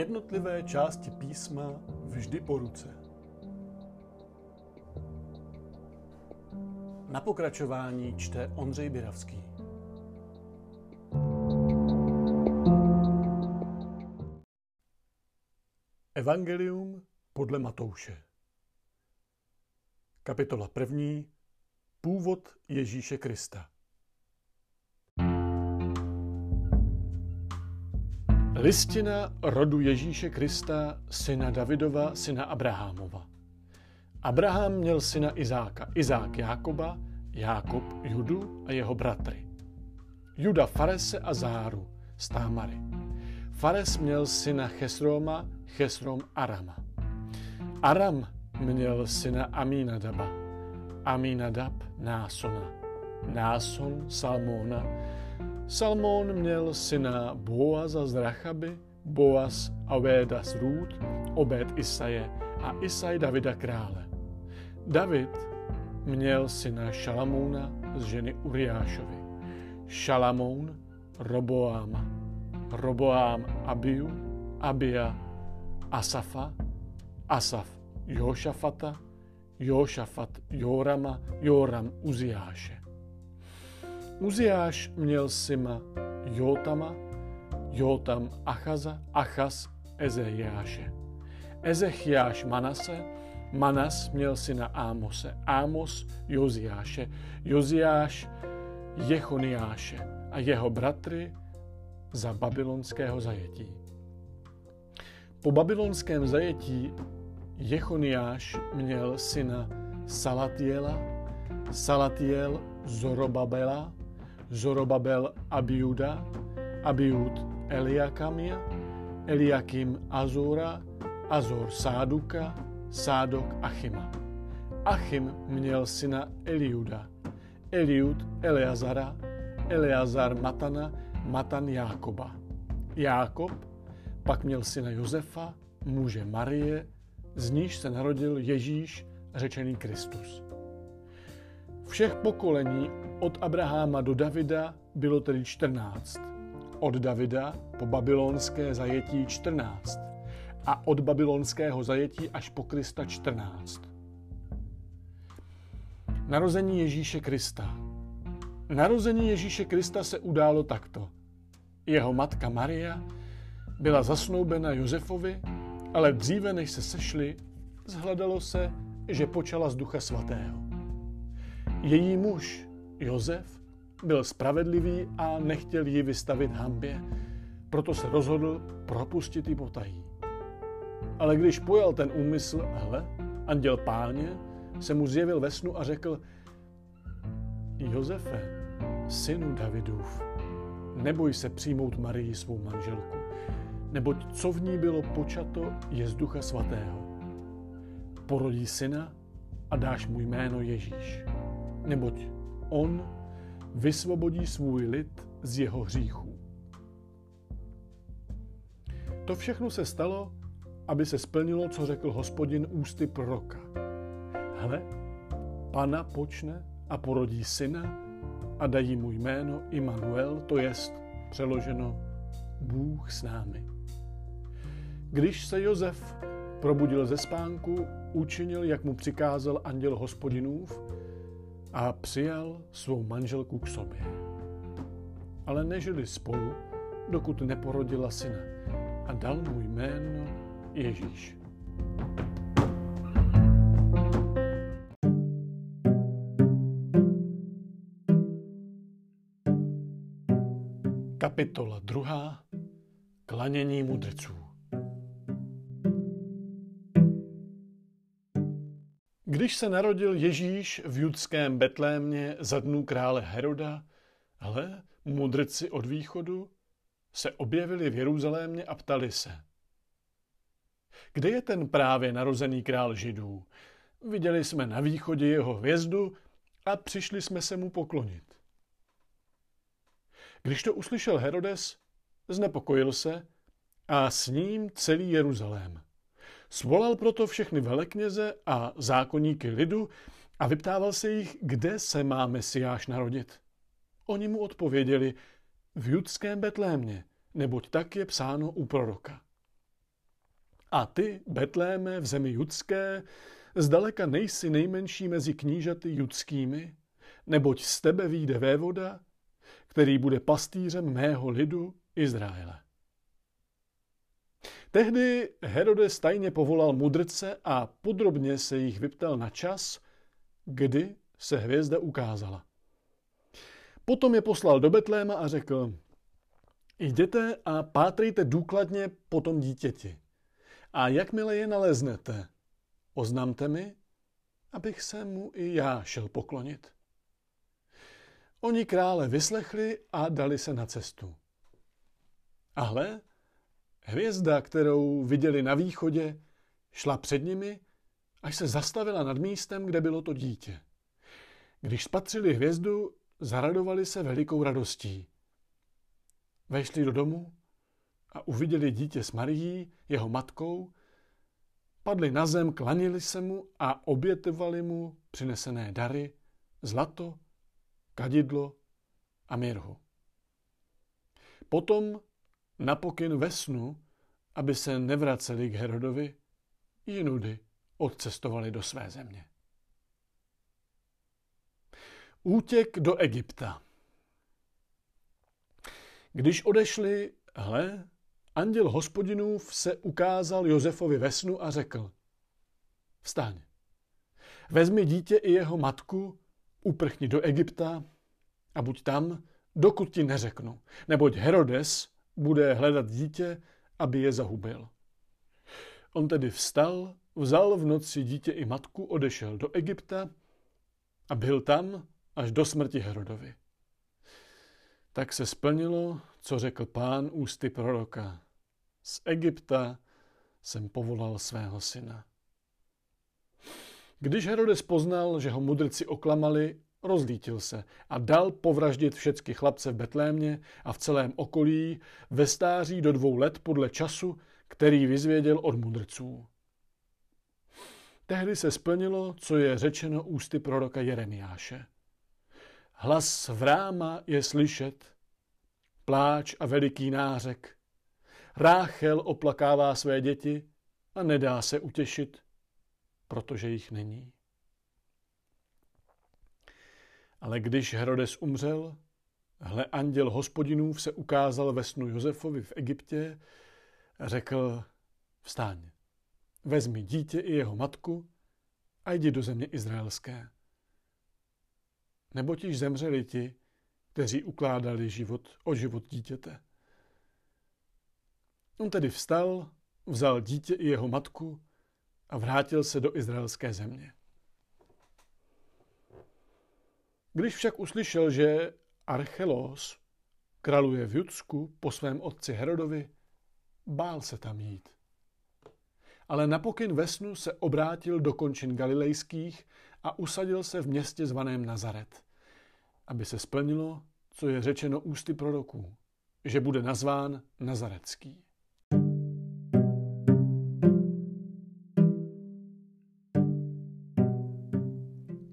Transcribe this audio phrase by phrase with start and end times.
[0.00, 2.88] Jednotlivé části písma vždy po ruce.
[7.08, 9.44] Na pokračování čte Ondřej Biravský.
[16.14, 18.22] Evangelium podle Matouše.
[20.22, 21.32] Kapitola první.
[22.00, 23.70] Původ Ježíše Krista.
[28.60, 33.26] Listina rodu Ježíše Krista, syna Davidova, syna Abrahamova.
[34.22, 36.98] Abraham měl syna Izáka, Izák Jákoba,
[37.32, 39.46] Jákob Judu a jeho bratry.
[40.36, 42.78] Juda Farese a Záru z Támary.
[43.52, 46.76] Fares měl syna Chesroma, Chesrom Arama.
[47.82, 48.26] Aram
[48.60, 50.28] měl syna Aminadaba,
[51.04, 52.72] Aminadab Násona,
[53.32, 54.84] Náson Salmona,
[55.70, 61.00] Salmón měl syna Boaza z Rachaby, Boaz Avéda z Růd,
[61.34, 62.30] Obed Isaje
[62.62, 64.06] a Isaj Davida krále.
[64.86, 65.38] David
[66.04, 69.16] měl syna Šalamouna z ženy Uriášovi.
[69.86, 70.76] Šalamoun
[71.18, 72.04] Roboáma.
[72.72, 74.10] Roboám Abiu,
[74.60, 75.16] Abia
[75.90, 76.52] Asafa,
[77.28, 77.68] Asaf
[78.06, 79.00] Jošafata,
[79.58, 82.79] Jošafat Jorama, Joram Uziáše.
[84.20, 85.80] Uziáš měl syna
[86.24, 86.94] Jotama,
[87.70, 89.68] Jotam Achaza, Achaz
[89.98, 90.92] Ezejáše.
[91.62, 93.04] Ezechiáš Manase,
[93.52, 97.08] Manas měl syna Ámose, Ámos Joziáše,
[97.44, 98.28] Joziáš
[98.96, 99.98] Jechoniáše
[100.30, 101.32] a jeho bratry
[102.12, 103.66] za babylonského zajetí.
[105.42, 106.92] Po babylonském zajetí
[107.56, 109.68] Jechoniáš měl syna
[110.06, 110.98] Salatiela,
[111.70, 113.92] Salatiel Zorobabela,
[114.50, 116.24] Zorobabel Abiuda,
[116.84, 118.58] Abiud Eliakamia,
[119.26, 120.82] Eliakim Azora,
[121.30, 122.54] Azor Sáduka,
[122.90, 124.10] Sádok Achima.
[124.84, 127.06] Achim měl syna Eliuda,
[127.72, 129.16] Eliud Eleazara,
[129.68, 130.92] Eleazar Matana,
[131.26, 132.36] Matan Jákoba.
[132.96, 133.52] Jákob
[134.22, 136.86] pak měl syna Josefa, muže Marie,
[137.34, 140.49] z níž se narodil Ježíš, řečený Kristus.
[141.86, 146.20] Všech pokolení od Abraháma do Davida bylo tedy 14.
[146.78, 149.98] Od Davida po babylonské zajetí 14.
[150.66, 153.82] A od babylonského zajetí až po Krista 14.
[156.28, 157.76] Narození Ježíše Krista.
[158.68, 161.08] Narození Ježíše Krista se událo takto.
[161.86, 163.02] Jeho matka Maria
[163.80, 165.40] byla zasnoubena Josefovi,
[165.94, 167.36] ale dříve než se sešli,
[167.86, 168.72] zhledalo se,
[169.08, 170.69] že počala z ducha svatého.
[171.82, 172.68] Její muž,
[172.98, 173.60] Josef,
[174.04, 177.00] byl spravedlivý a nechtěl ji vystavit hambě,
[177.70, 180.04] proto se rozhodl propustit ji potají.
[181.18, 183.06] Ale když pojal ten úmysl, hele,
[183.46, 184.28] anděl páně
[184.80, 186.20] se mu zjevil ve snu a řekl,
[187.78, 188.40] Josefe,
[189.08, 190.22] synu Davidův,
[190.94, 193.16] neboj se přijmout Marii svou manželku,
[193.92, 197.18] neboť co v ní bylo počato, je z ducha svatého.
[198.26, 199.12] Porodí syna
[199.70, 201.24] a dáš mu jméno Ježíš
[201.86, 202.26] neboť
[202.68, 203.08] on
[203.74, 206.38] vysvobodí svůj lid z jeho hříchů.
[209.24, 210.32] To všechno se stalo,
[210.88, 213.58] aby se splnilo, co řekl hospodin ústy proroka.
[214.56, 214.82] Hle,
[215.70, 217.98] pana počne a porodí syna
[218.58, 220.92] a dají mu jméno Immanuel, to jest
[221.30, 222.00] přeloženo
[222.60, 223.66] Bůh s námi.
[225.10, 226.14] Když se Josef
[226.60, 230.82] probudil ze spánku, učinil, jak mu přikázal anděl hospodinův
[231.72, 234.00] a přijal svou manželku k sobě.
[235.46, 236.52] Ale nežili spolu,
[237.08, 238.38] dokud neporodila syna
[239.06, 240.24] a dal mu jméno
[240.74, 241.36] Ježíš.
[251.18, 252.44] Kapitola druhá.
[253.26, 254.49] Klanění mudrců.
[259.32, 263.84] Když se narodil Ježíš v judském Betlémě za dnů krále Heroda,
[264.36, 266.50] hle, mudrci od východu
[267.12, 269.44] se objevili v Jeruzalémě a ptali se.
[271.12, 273.44] Kde je ten právě narozený král židů?
[274.10, 276.16] Viděli jsme na východě jeho hvězdu
[276.66, 278.34] a přišli jsme se mu poklonit.
[280.42, 281.76] Když to uslyšel Herodes,
[282.28, 283.26] znepokojil se
[283.88, 285.89] a s ním celý Jeruzalém.
[286.50, 289.88] Svolal proto všechny velekněze a zákonníky lidu
[290.38, 293.40] a vyptával se jich, kde se má Mesiáš narodit.
[294.06, 295.14] Oni mu odpověděli,
[295.74, 297.04] v judském Betlémě,
[297.34, 299.20] neboť tak je psáno u proroka.
[300.70, 303.02] A ty, Betléme v zemi judské,
[303.54, 306.74] zdaleka nejsi nejmenší mezi knížaty judskými,
[307.26, 309.00] neboť z tebe výjde vévoda,
[309.68, 312.58] který bude pastýřem mého lidu Izraele.
[314.72, 319.80] Tehdy Herodes tajně povolal mudrce a podrobně se jich vyptal na čas,
[320.44, 322.44] kdy se hvězda ukázala.
[323.84, 325.74] Potom je poslal do Betléma a řekl,
[326.78, 329.98] jděte a pátrejte důkladně po tom dítěti.
[330.72, 332.28] A jakmile je naleznete,
[332.94, 333.74] oznamte mi,
[334.52, 336.72] abych se mu i já šel poklonit.
[338.40, 341.16] Oni krále vyslechli a dali se na cestu.
[342.56, 343.00] A hle,
[343.82, 346.20] hvězda, kterou viděli na východě,
[346.72, 347.60] šla před nimi,
[348.22, 350.60] až se zastavila nad místem, kde bylo to dítě.
[351.60, 355.06] Když spatřili hvězdu, zaradovali se velikou radostí.
[356.48, 357.34] Vešli do domu
[358.12, 360.72] a uviděli dítě s Marií, jeho matkou,
[361.82, 366.12] padli na zem, klanili se mu a obětovali mu přinesené dary,
[366.62, 367.18] zlato,
[367.94, 368.56] kadidlo
[369.28, 369.76] a mirhu.
[371.48, 372.00] Potom
[372.60, 373.82] na pokyn ve snu,
[374.34, 376.14] aby se nevraceli k Herodovi,
[376.86, 377.38] jinudy
[377.76, 379.26] odcestovali do své země.
[382.22, 383.62] Útěk do Egypta.
[386.12, 387.88] Když odešli, hle,
[388.34, 391.90] anděl hospodinův se ukázal Josefovi ve snu a řekl,
[393.02, 393.40] vstaň,
[394.50, 396.18] vezmi dítě i jeho matku,
[396.60, 397.84] uprchni do Egypta
[398.54, 399.22] a buď tam,
[399.56, 403.42] dokud ti neřeknu, neboť Herodes bude hledat dítě,
[403.78, 404.68] aby je zahubil.
[405.92, 410.10] On tedy vstal, vzal v noci dítě i matku, odešel do Egypta
[411.08, 411.86] a byl tam
[412.16, 413.34] až do smrti Herodovi.
[414.92, 418.22] Tak se splnilo, co řekl pán ústy proroka.
[418.82, 419.78] Z Egypta
[420.42, 422.04] jsem povolal svého syna.
[423.98, 429.74] Když Herodes poznal, že ho mudrci oklamali, rozlítil se a dal povraždit všechny chlapce v
[429.74, 431.80] Betlémě a v celém okolí
[432.10, 434.18] ve stáří do dvou let podle času,
[434.48, 436.26] který vyzvěděl od mudrců.
[438.06, 441.66] Tehdy se splnilo, co je řečeno ústy proroka Jeremiáše.
[442.72, 444.84] Hlas vráma je slyšet,
[445.84, 447.56] pláč a veliký nářek.
[448.36, 450.44] Ráchel oplakává své děti
[450.94, 452.18] a nedá se utěšit,
[453.08, 454.12] protože jich není.
[457.20, 458.76] Ale když Herodes umřel,
[459.40, 463.20] hle anděl hospodinův se ukázal ve snu Josefovi v Egyptě
[464.00, 464.64] řekl,
[465.22, 465.70] vstáň,
[466.44, 468.08] vezmi dítě i jeho matku
[468.84, 470.28] a jdi do země izraelské.
[472.14, 473.34] Neboť již zemřeli ti,
[473.92, 476.40] kteří ukládali život o život dítěte.
[478.56, 479.50] On tedy vstal,
[479.86, 481.42] vzal dítě i jeho matku
[482.08, 483.92] a vrátil se do izraelské země.
[487.12, 488.54] Když však uslyšel, že
[488.86, 489.78] Archelos
[490.42, 492.90] kraluje v Judsku po svém otci Herodovi,
[493.66, 494.68] bál se tam jít.
[496.08, 499.46] Ale na pokyn ve snu se obrátil do končin galilejských
[499.82, 502.02] a usadil se v městě zvaném Nazaret,
[502.86, 505.74] aby se splnilo, co je řečeno ústy proroků,
[506.24, 508.24] že bude nazván Nazarecký.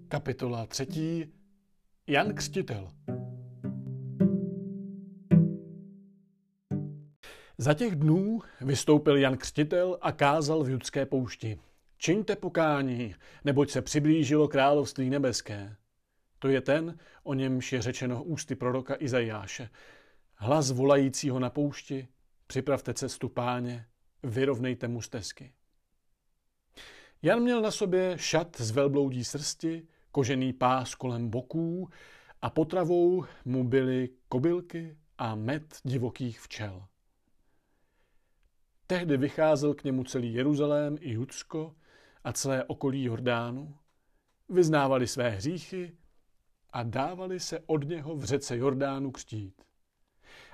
[0.07, 1.33] Kapitola třetí
[2.09, 2.89] Jan Křtitel
[7.57, 11.59] Za těch dnů vystoupil Jan Křtitel a kázal v judské poušti.
[11.97, 15.75] Čiňte pokání, neboť se přiblížilo království nebeské.
[16.39, 19.69] To je ten, o němž je řečeno ústy proroka Izajáše.
[20.35, 22.07] Hlas volajícího na poušti,
[22.47, 23.85] připravte cestu páně,
[24.23, 25.53] vyrovnejte mu stezky.
[27.21, 29.87] Jan měl na sobě šat z velbloudí srsti,
[30.17, 31.89] kožený pás kolem boků
[32.41, 36.85] a potravou mu byly kobylky a med divokých včel.
[38.87, 41.75] Tehdy vycházel k němu celý Jeruzalém i Judsko
[42.23, 43.75] a celé okolí Jordánu,
[44.49, 45.97] vyznávali své hříchy
[46.73, 49.61] a dávali se od něho v řece Jordánu křtít.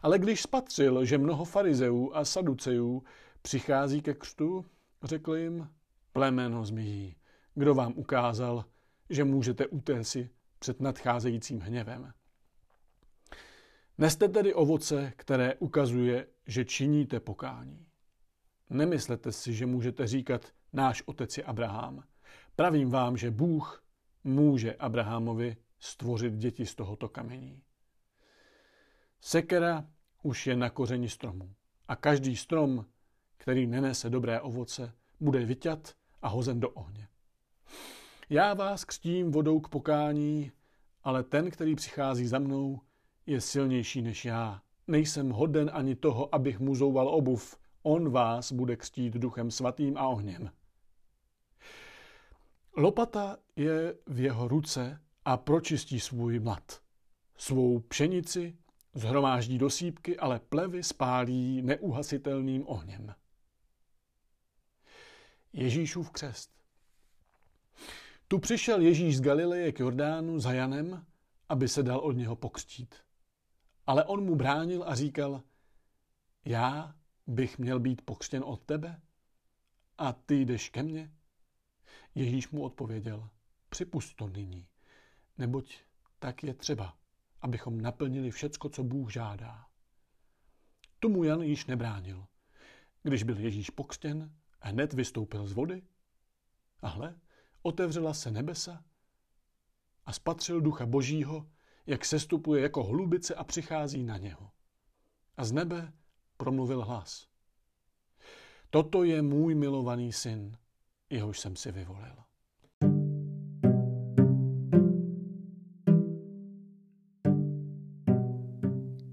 [0.01, 3.03] Ale když spatřil, že mnoho farizeů a saducejů
[3.41, 4.65] přichází ke křtu,
[5.03, 5.69] řekl jim,
[6.13, 7.15] plemeno zmíjí,
[7.55, 8.65] kdo vám ukázal,
[9.09, 10.29] že můžete utéci
[10.59, 12.13] před nadcházejícím hněvem.
[13.97, 17.85] Neste tedy ovoce, které ukazuje, že činíte pokání.
[18.69, 22.03] Nemyslete si, že můžete říkat, náš otec je Abraham.
[22.55, 23.83] Pravím vám, že Bůh
[24.23, 27.61] může Abrahamovi stvořit děti z tohoto kamení.
[29.21, 29.87] Sekera
[30.23, 31.53] už je na kořeni stromu
[31.87, 32.85] a každý strom,
[33.37, 37.07] který nenese dobré ovoce, bude vyťat a hozen do ohně.
[38.33, 40.51] Já vás křtím vodou k pokání,
[41.03, 42.79] ale ten, který přichází za mnou,
[43.25, 44.61] je silnější než já.
[44.87, 47.57] Nejsem hoden ani toho, abych mu zouval obuv.
[47.83, 50.51] On vás bude křtít duchem svatým a ohněm.
[52.77, 56.81] Lopata je v jeho ruce a pročistí svůj mlad.
[57.37, 58.57] Svou pšenici
[58.93, 63.15] zhromáždí do sípky, ale plevy spálí neuhasitelným ohněm.
[65.53, 66.62] Ježíšův křest.
[68.33, 71.05] Tu přišel Ježíš z Galileje k Jordánu za Janem,
[71.49, 72.95] aby se dal od něho pokřtít.
[73.87, 75.43] Ale on mu bránil a říkal,
[76.45, 76.95] já
[77.27, 79.01] bych měl být pokřtěn od tebe
[79.97, 81.11] a ty jdeš ke mně?
[82.15, 83.29] Ježíš mu odpověděl,
[83.69, 84.67] připust to nyní,
[85.37, 85.77] neboť
[86.19, 86.97] tak je třeba,
[87.41, 89.65] abychom naplnili všecko, co Bůh žádá.
[90.99, 92.25] Tomu Jan již nebránil.
[93.03, 95.81] Když byl Ježíš pokřtěn, hned vystoupil z vody
[96.81, 97.15] a hle,
[97.63, 98.83] otevřela se nebesa
[100.05, 101.47] a spatřil ducha božího,
[101.85, 104.51] jak sestupuje jako hlubice a přichází na něho.
[105.37, 105.93] A z nebe
[106.37, 107.27] promluvil hlas.
[108.69, 110.57] Toto je můj milovaný syn,
[111.09, 112.15] jehož jsem si vyvolil.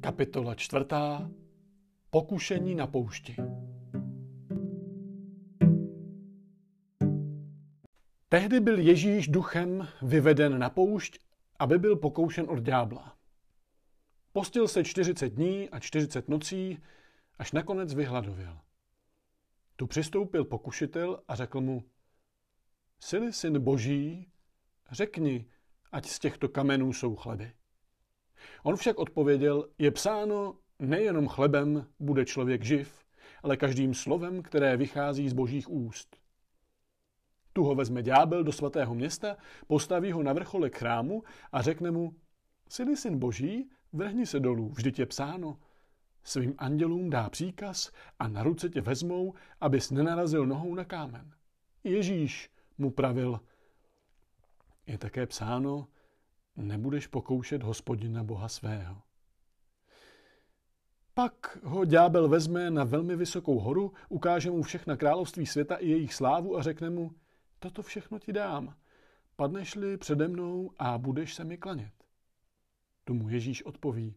[0.00, 1.30] Kapitola čtvrtá.
[2.11, 3.37] Pokušení na poušti.
[8.33, 11.19] Tehdy byl Ježíš duchem vyveden na poušť,
[11.59, 13.17] aby byl pokoušen od ďábla.
[14.33, 16.79] Postil se 40 dní a 40 nocí,
[17.39, 18.59] až nakonec vyhladověl.
[19.77, 21.85] Tu přistoupil pokušitel a řekl mu,
[23.01, 24.29] Sily syn boží,
[24.91, 25.47] řekni,
[25.93, 27.53] ať z těchto kamenů jsou chleby.
[28.63, 33.05] On však odpověděl, je psáno, nejenom chlebem bude člověk živ,
[33.43, 36.20] ale každým slovem, které vychází z božích úst.
[37.61, 39.37] Tu ho vezme ďábel do svatého města,
[39.67, 42.14] postaví ho na vrcholek chrámu a řekne mu,
[42.69, 45.59] Syny syn boží, vrhni se dolů, vždyť je psáno.
[46.25, 51.33] Svým andělům dá příkaz a na ruce tě vezmou, abys nenarazil nohou na kámen.
[51.85, 53.40] Ježíš mu pravil,
[54.87, 55.88] je také psáno,
[56.57, 59.02] nebudeš pokoušet hospodina Boha svého.
[61.14, 66.14] Pak ho ďábel vezme na velmi vysokou horu, ukáže mu všechna království světa i jejich
[66.14, 67.11] slávu a řekne mu,
[67.61, 68.76] toto všechno ti dám,
[69.37, 71.93] padneš-li přede mnou a budeš se mi klanět.
[73.05, 74.17] Tomu Ježíš odpoví,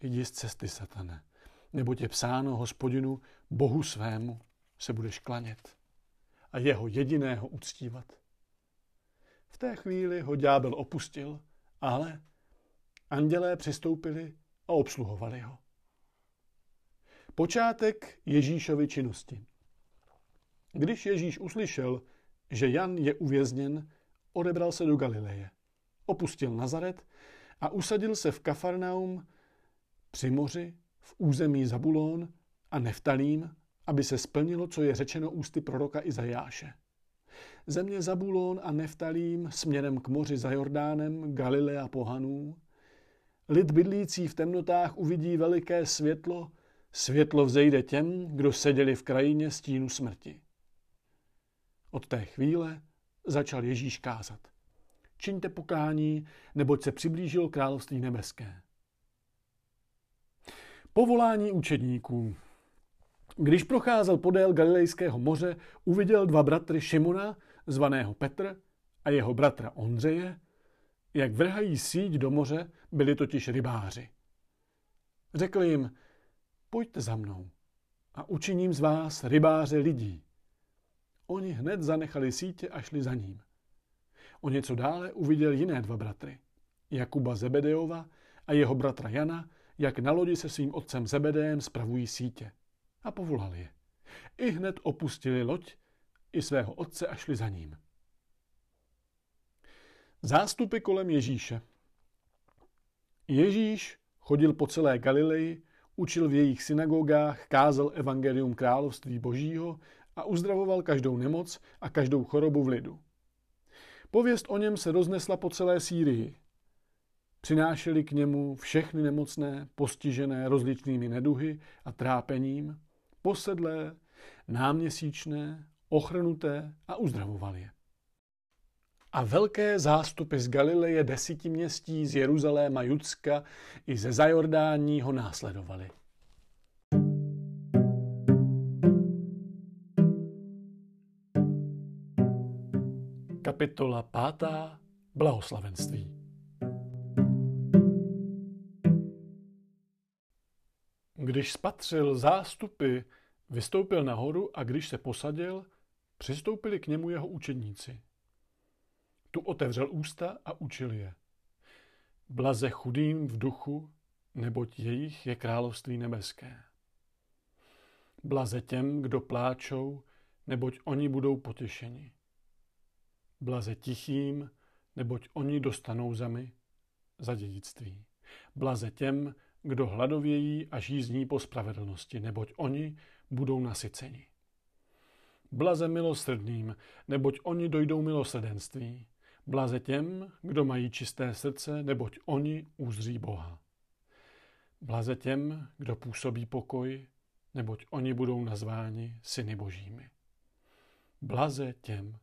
[0.00, 1.24] jdi z cesty, satane,
[1.72, 3.20] nebo tě psáno hospodinu,
[3.50, 4.40] Bohu svému,
[4.78, 5.76] se budeš klanět
[6.52, 8.12] a jeho jediného uctívat.
[9.48, 11.40] V té chvíli ho ďábel opustil,
[11.80, 12.22] ale
[13.10, 14.36] andělé přistoupili
[14.68, 15.58] a obsluhovali ho.
[17.34, 19.46] Počátek Ježíšovy činnosti.
[20.72, 22.02] Když Ježíš uslyšel,
[22.50, 23.88] že Jan je uvězněn,
[24.32, 25.50] odebral se do Galileje.
[26.06, 27.02] Opustil Nazaret
[27.60, 29.26] a usadil se v Kafarnaum
[30.10, 32.28] při moři v území Zabulón
[32.70, 33.50] a Neftalím,
[33.86, 36.72] aby se splnilo, co je řečeno ústy proroka Izajáše.
[37.66, 42.56] Země Zabulón a Neftalím směrem k moři za Jordánem, Galilea pohanů.
[43.48, 46.50] Lid bydlící v temnotách uvidí veliké světlo,
[46.92, 50.40] světlo vzejde těm, kdo seděli v krajině stínu smrti.
[51.96, 52.82] Od té chvíle
[53.26, 54.40] začal Ježíš kázat.
[55.18, 58.62] Čiňte pokání, neboť se přiblížil království nebeské.
[60.92, 62.36] Povolání učedníků.
[63.36, 67.36] Když procházel podél Galilejského moře, uviděl dva bratry Šimona,
[67.66, 68.60] zvaného Petr,
[69.04, 70.40] a jeho bratra Ondřeje,
[71.14, 74.10] jak vrhají síť do moře, byli totiž rybáři.
[75.34, 75.94] Řekl jim,
[76.70, 77.50] pojďte za mnou
[78.14, 80.25] a učiním z vás rybáře lidí.
[81.26, 83.40] Oni hned zanechali sítě a šli za ním.
[84.40, 86.38] O něco dále uviděl jiné dva bratry,
[86.90, 88.08] Jakuba Zebedeova
[88.46, 92.52] a jeho bratra Jana, jak na lodi se svým otcem Zebedejem spravují sítě.
[93.02, 93.68] A povolal je.
[94.38, 95.74] I hned opustili loď
[96.32, 97.78] i svého otce a šli za ním.
[100.22, 101.60] Zástupy kolem Ježíše.
[103.28, 105.62] Ježíš chodil po celé Galileji,
[105.96, 109.80] učil v jejich synagogách, kázal evangelium království božího
[110.16, 113.00] a uzdravoval každou nemoc a každou chorobu v lidu.
[114.10, 116.36] Pověst o něm se roznesla po celé Sýrii.
[117.40, 122.80] Přinášeli k němu všechny nemocné, postižené rozličnými neduhy a trápením,
[123.22, 123.96] posedlé,
[124.48, 127.70] náměsíčné, ochrnuté a uzdravovali je.
[129.12, 133.42] A velké zástupy z Galileje, desítiměstí, z Jeruzaléma, Judska
[133.86, 135.90] i ze Zajordání ho následovali.
[143.46, 144.50] Kapitola 5.
[145.14, 146.10] Blahoslavenství.
[151.14, 152.98] Když spatřil zástupy,
[153.50, 155.66] vystoupil nahoru a když se posadil,
[156.18, 158.00] přistoupili k němu jeho učedníci.
[159.30, 161.14] Tu otevřel ústa a učil je.
[162.28, 163.90] Blaze chudým v duchu,
[164.34, 166.56] neboť jejich je království nebeské.
[168.24, 170.02] Blaze těm, kdo pláčou,
[170.46, 172.15] neboť oni budou potěšeni.
[173.40, 174.50] Blaze tichým,
[174.96, 176.52] neboť oni dostanou zemi
[177.18, 178.04] za dědictví.
[178.56, 182.96] Blaze těm, kdo hladovějí a žízní po spravedlnosti, neboť oni
[183.30, 184.26] budou nasyceni.
[185.52, 186.76] Blaze milosrdným,
[187.08, 189.06] neboť oni dojdou milosrdenství.
[189.46, 193.58] Blaze těm, kdo mají čisté srdce, neboť oni uzří Boha.
[194.80, 197.06] Blaze těm, kdo působí pokoj,
[197.54, 200.10] neboť oni budou nazváni syny božími.
[201.22, 202.18] Blaze těm,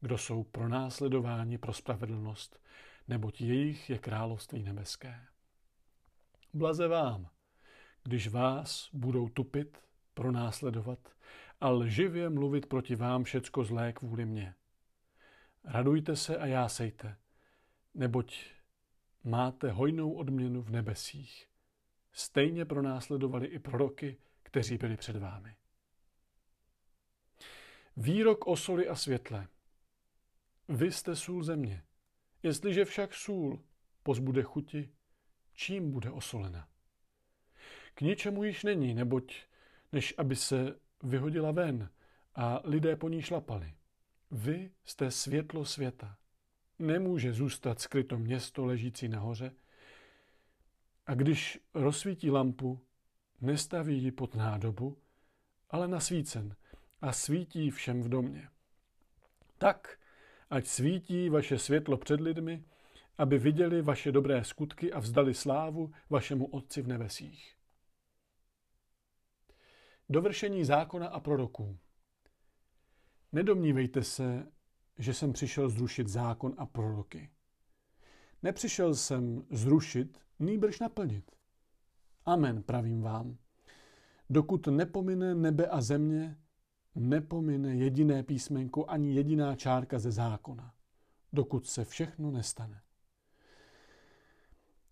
[0.00, 2.60] kdo jsou pronásledováni pro spravedlnost,
[3.08, 5.26] neboť jejich je království nebeské.
[6.54, 7.28] Blaze vám,
[8.02, 9.82] když vás budou tupit,
[10.14, 10.98] pronásledovat
[11.60, 14.54] a lživě mluvit proti vám všecko zlé kvůli mně.
[15.64, 17.16] Radujte se a jásejte,
[17.94, 18.44] neboť
[19.24, 21.48] máte hojnou odměnu v nebesích.
[22.12, 25.56] Stejně pronásledovali i proroky, kteří byli před vámi.
[27.96, 29.48] Výrok o soli a světle.
[30.68, 31.82] Vy jste sůl země.
[32.42, 33.62] Jestliže však sůl
[34.02, 34.92] pozbude chuti,
[35.52, 36.68] čím bude osolena?
[37.94, 39.36] K ničemu již není, neboť
[39.92, 41.90] než aby se vyhodila ven
[42.34, 43.74] a lidé po ní šlapali.
[44.30, 46.16] Vy jste světlo světa.
[46.78, 49.54] Nemůže zůstat skryto město ležící nahoře.
[51.06, 52.86] A když rozsvítí lampu,
[53.40, 54.98] nestaví ji pod nádobu,
[55.70, 56.56] ale na svícen
[57.00, 58.48] a svítí všem v domě.
[59.58, 59.98] Tak,
[60.50, 62.64] ať svítí vaše světlo před lidmi,
[63.18, 67.54] aby viděli vaše dobré skutky a vzdali slávu vašemu Otci v nebesích.
[70.08, 71.78] Dovršení zákona a proroků.
[73.32, 74.46] Nedomnívejte se,
[74.98, 77.30] že jsem přišel zrušit zákon a proroky.
[78.42, 81.30] Nepřišel jsem zrušit, nýbrž naplnit.
[82.24, 83.38] Amen, pravím vám.
[84.30, 86.36] Dokud nepomine nebe a země,
[86.98, 90.72] nepomine jediné písmenko ani jediná čárka ze zákona,
[91.32, 92.80] dokud se všechno nestane.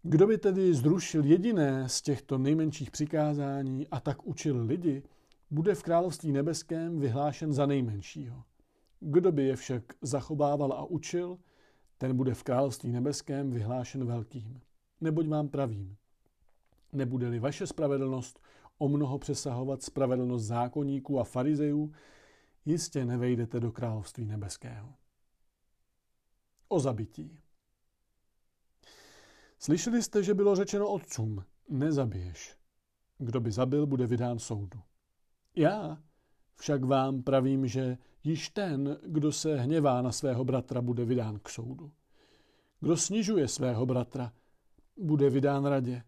[0.02, 5.02] Kdo by tedy zrušil jediné z těchto nejmenších přikázání a tak učil lidi,
[5.50, 8.42] bude v království nebeském vyhlášen za nejmenšího.
[9.00, 11.38] Kdo by je však zachovával a učil,
[11.98, 14.60] ten bude v království nebeském vyhlášen velkým.
[15.00, 15.96] Neboť vám pravím,
[16.92, 18.40] nebude-li vaše spravedlnost
[18.78, 21.92] o mnoho přesahovat spravedlnost zákonníků a farizejů,
[22.64, 24.94] jistě nevejdete do království nebeského.
[26.68, 27.38] O zabití.
[29.58, 32.56] Slyšeli jste, že bylo řečeno otcům, nezabiješ.
[33.18, 34.80] Kdo by zabil, bude vydán soudu.
[35.56, 36.02] Já
[36.56, 41.48] však vám pravím, že již ten, kdo se hněvá na svého bratra, bude vydán k
[41.48, 41.92] soudu.
[42.80, 44.32] Kdo snižuje svého bratra,
[44.96, 46.02] bude vydán radě.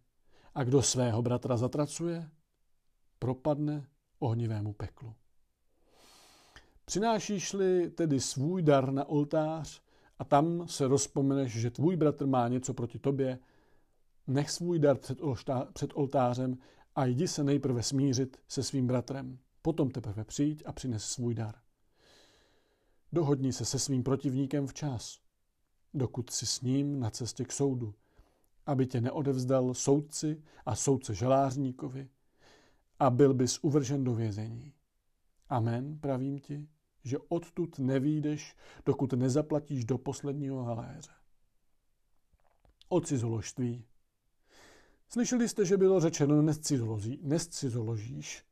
[0.55, 2.31] A kdo svého bratra zatracuje,
[3.19, 3.87] propadne
[4.19, 5.15] ohnivému peklu.
[6.85, 9.83] Přinášíš-li tedy svůj dar na oltář
[10.19, 13.39] a tam se rozpomeneš, že tvůj bratr má něco proti tobě,
[14.27, 15.19] nech svůj dar před,
[15.73, 16.59] před oltářem
[16.95, 19.39] a jdi se nejprve smířit se svým bratrem.
[19.63, 21.55] Potom teprve přijď a přines svůj dar.
[23.13, 25.19] Dohodni se se svým protivníkem včas,
[25.95, 27.95] dokud si s ním na cestě k soudu,
[28.67, 32.09] aby tě neodevzdal soudci a soudce žalářníkovi
[32.99, 34.73] a byl bys uvržen do vězení.
[35.49, 36.69] Amen, pravím ti,
[37.05, 38.57] že odtud nevídeš,
[38.87, 41.11] dokud nezaplatíš do posledního haléře.
[42.89, 43.85] O cizoložství.
[45.09, 46.43] Slyšeli jste, že bylo řečeno
[47.23, 48.45] nescizoložíš.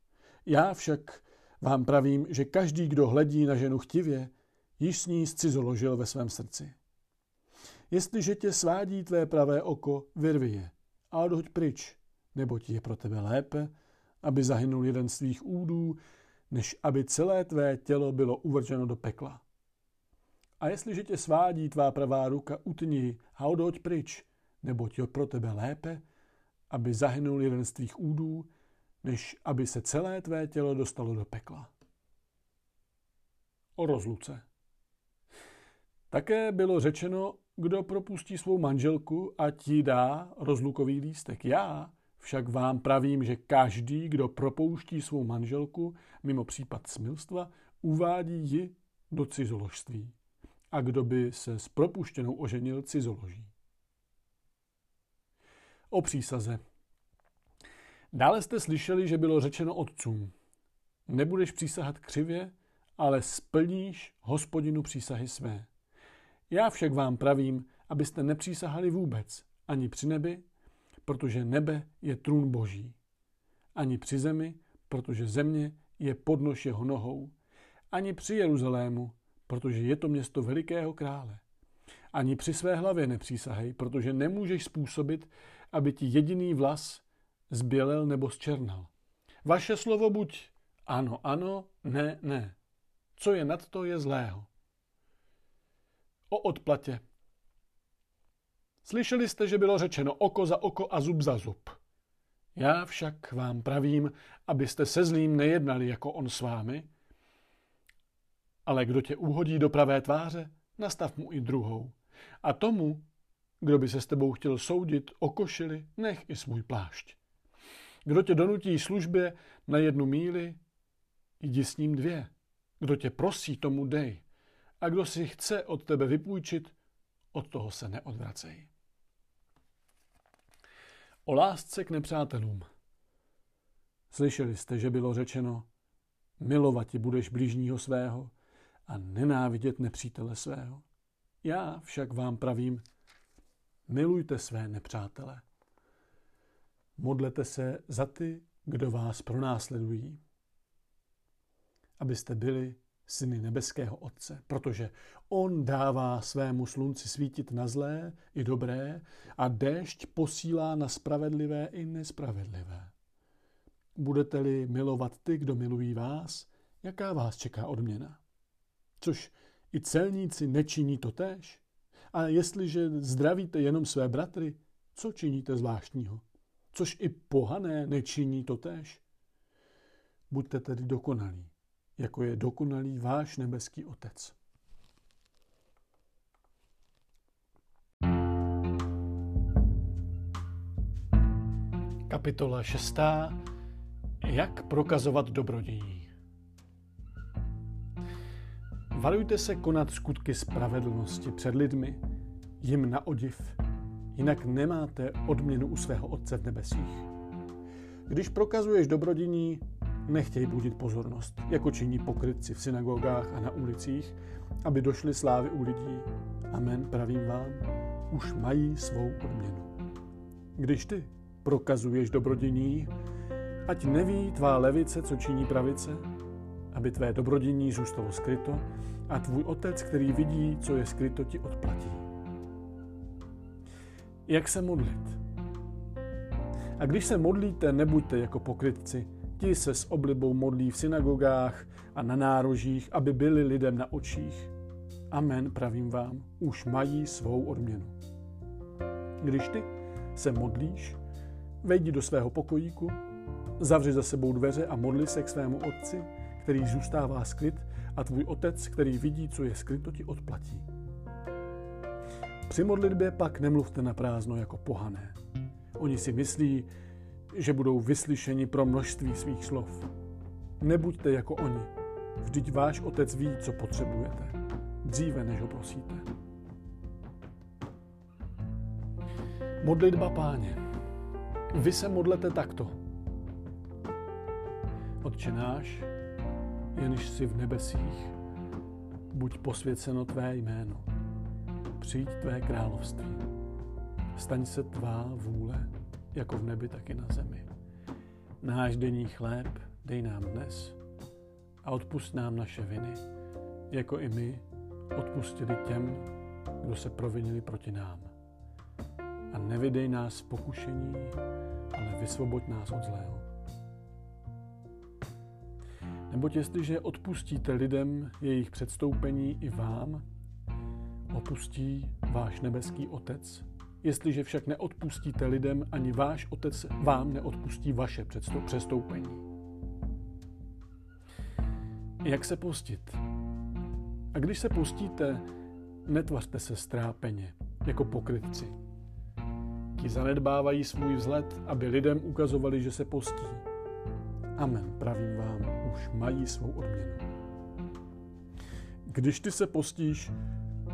[0.47, 1.23] Já však
[1.61, 4.31] vám pravím, že každý, kdo hledí na ženu chtivě,
[4.81, 6.75] již s ní scizoložil ve svém srdci.
[7.91, 10.71] Jestliže tě svádí tvé pravé oko, vyrvi je
[11.11, 11.97] a odhoď pryč,
[12.35, 13.69] neboť je pro tebe lépe,
[14.27, 15.97] aby zahynul jeden z tvých údů,
[16.51, 19.41] než aby celé tvé tělo bylo uvrženo do pekla.
[20.61, 24.25] A jestliže tě svádí tvá pravá ruka, utni a odhoď pryč,
[24.63, 26.03] neboť je pro tebe lépe,
[26.71, 28.45] aby zahynul jeden z tvých údů,
[29.05, 31.71] než aby se celé tvé tělo dostalo do pekla.
[33.77, 34.43] O rozluce.
[36.11, 41.45] Také bylo řečeno, kdo propustí svou manželku, a ti dá rozlukový lístek.
[41.45, 41.93] Já
[42.27, 47.51] však vám pravím, že každý, kdo propouští svou manželku mimo případ smilstva,
[47.83, 48.75] uvádí ji
[49.13, 50.13] do cizoložství.
[50.73, 53.47] a kdo by se s propuštěnou oženil cizoloží.
[55.91, 56.59] O přísaze.
[58.13, 60.33] Dále jste slyšeli, že bylo řečeno otcům,
[61.09, 62.53] nebudeš přísahat křivě,
[62.99, 65.67] ale splníš hospodinu přísahy své.
[66.51, 70.43] Já však vám pravím, abyste nepřísahali vůbec, ani při nebi,
[71.07, 72.95] protože nebe je trůn boží,
[73.75, 74.55] ani při zemi,
[74.89, 77.31] protože země je podnož jeho nohou,
[77.93, 79.13] ani při Jeruzalému,
[79.47, 81.39] protože je to město velikého krále.
[82.13, 85.29] Ani při své hlavě nepřísahej, protože nemůžeš způsobit,
[85.73, 87.03] aby ti jediný vlas
[87.51, 88.87] zbělel nebo zčernal.
[89.45, 90.49] Vaše slovo buď
[90.87, 92.55] ano, ano, ne, ne.
[93.17, 94.47] Co je nad to, je zlého.
[96.29, 97.01] O odplatě.
[98.89, 101.71] Slyšeli jste, že bylo řečeno oko za oko a zub za zub.
[102.57, 104.13] Já však vám pravím,
[104.47, 106.89] abyste se zlým nejednali jako on s vámi,
[108.67, 111.93] ale kdo tě uhodí do pravé tváře, nastav mu i druhou.
[112.43, 113.05] A tomu,
[113.61, 117.17] kdo by se s tebou chtěl soudit o košili, nech i svůj plášť.
[118.05, 119.37] Kdo tě donutí službě
[119.69, 120.55] na jednu míli,
[121.41, 122.27] jdi s ním dvě.
[122.79, 124.23] Kdo tě prosí, tomu dej.
[124.81, 126.73] A kdo si chce od tebe vypůjčit,
[127.33, 128.69] od toho se neodvracej.
[131.29, 132.61] O lásce k nepřátelům.
[134.11, 135.69] Slyšeli jste, že bylo řečeno,
[136.41, 138.31] milovat ti budeš blížního svého
[138.87, 140.83] a nenávidět nepřítele svého.
[141.45, 142.83] Já však vám pravím,
[143.89, 145.43] milujte své nepřátele.
[146.99, 150.21] Modlete se za ty, kdo vás pronásledují,
[151.99, 152.75] abyste byli
[153.07, 154.91] syny nebeského Otce, protože
[155.29, 159.01] On dává svému slunci svítit na zlé i dobré
[159.39, 162.91] a déšť posílá na spravedlivé i nespravedlivé.
[163.97, 166.47] Budete-li milovat ty, kdo milují vás,
[166.83, 168.19] jaká vás čeká odměna?
[169.01, 169.33] Což
[169.75, 171.61] i celníci nečiní to též?
[172.13, 174.55] A jestliže zdravíte jenom své bratry,
[174.95, 176.21] co činíte zvláštního?
[176.73, 179.01] Což i pohané nečiní to též?
[180.31, 181.49] Buďte tedy dokonalí,
[181.99, 184.33] jako je dokonalý váš nebeský Otec.
[192.09, 192.99] Kapitola 6.
[194.27, 196.09] Jak prokazovat dobrodění.
[198.91, 202.01] Varujte se konat skutky spravedlnosti před lidmi,
[202.63, 203.53] jim na odiv,
[204.17, 207.05] jinak nemáte odměnu u svého Otce v nebesích.
[208.09, 209.61] Když prokazuješ dobrodění,
[210.09, 214.15] nechtěj budit pozornost, jako činí pokrytci v synagogách a na ulicích,
[214.65, 215.99] aby došly slávy u lidí.
[216.53, 217.47] Amen, pravím vám,
[218.11, 219.77] už mají svou odměnu.
[220.57, 221.05] Když ty
[221.43, 222.89] prokazuješ dobrodění,
[223.69, 225.91] ať neví tvá levice, co činí pravice,
[226.73, 228.59] aby tvé dobrodění zůstalo skryto
[229.09, 231.91] a tvůj otec, který vidí, co je skryto, ti odplatí.
[234.29, 235.19] Jak se modlit?
[236.79, 239.07] A když se modlíte, nebuďte jako pokrytci,
[239.39, 244.51] Ti se s oblibou modlí v synagogách a na nárožích, aby byli lidem na očích.
[245.11, 247.87] Amen, pravím vám, už mají svou odměnu.
[249.23, 249.63] Když ty
[250.15, 250.97] se modlíš,
[251.65, 252.91] vejdi do svého pokojíku,
[253.61, 256.05] zavři za sebou dveře a modli se k svému otci,
[256.43, 260.63] který zůstává skryt a tvůj otec, který vidí, co je skryto, ti odplatí.
[262.49, 265.15] Při modlitbě pak nemluvte na prázdno jako pohané.
[265.79, 266.65] Oni si myslí,
[267.37, 269.89] že budou vyslyšeni pro množství svých slov.
[270.63, 271.61] Nebuďte jako oni.
[272.23, 274.25] Vždyť váš otec ví, co potřebujete.
[274.85, 275.95] Dříve, než ho prosíte.
[279.65, 280.57] Modlitba páně.
[281.55, 282.71] Vy se modlete takto.
[285.03, 285.83] Otče náš,
[286.77, 288.07] jenž jsi v nebesích,
[289.15, 290.85] buď posvěceno tvé jméno.
[291.79, 293.17] Přijď tvé království.
[294.17, 295.66] Staň se tvá vůle,
[296.17, 297.45] jako v nebi, tak i na zemi.
[298.43, 300.75] Náš denní chléb dej nám dnes
[301.65, 302.93] a odpust nám naše viny,
[303.71, 304.41] jako i my
[304.97, 305.97] odpustili těm,
[306.65, 308.01] kdo se provinili proti nám.
[309.33, 310.95] A nevydej nás v pokušení,
[311.75, 313.19] ale vysvoboď nás od zlého.
[316.11, 320.03] Neboť jestliže odpustíte lidem jejich předstoupení i vám,
[321.15, 323.45] opustí váš nebeský Otec
[323.87, 328.07] Jestliže však neodpustíte lidem, ani váš otec vám neodpustí vaše
[328.45, 329.09] přestoupení.
[332.05, 332.97] Jak se postit?
[334.15, 335.21] A když se postíte,
[335.87, 337.35] netvařte se strápeně,
[337.67, 338.53] jako pokrytci.
[339.83, 343.27] Ti zanedbávají svůj vzhled, aby lidem ukazovali, že se postí.
[344.37, 345.39] Amen, pravím vám,
[345.75, 346.93] už mají svou odměnu.
[348.87, 350.13] Když ty se postíš,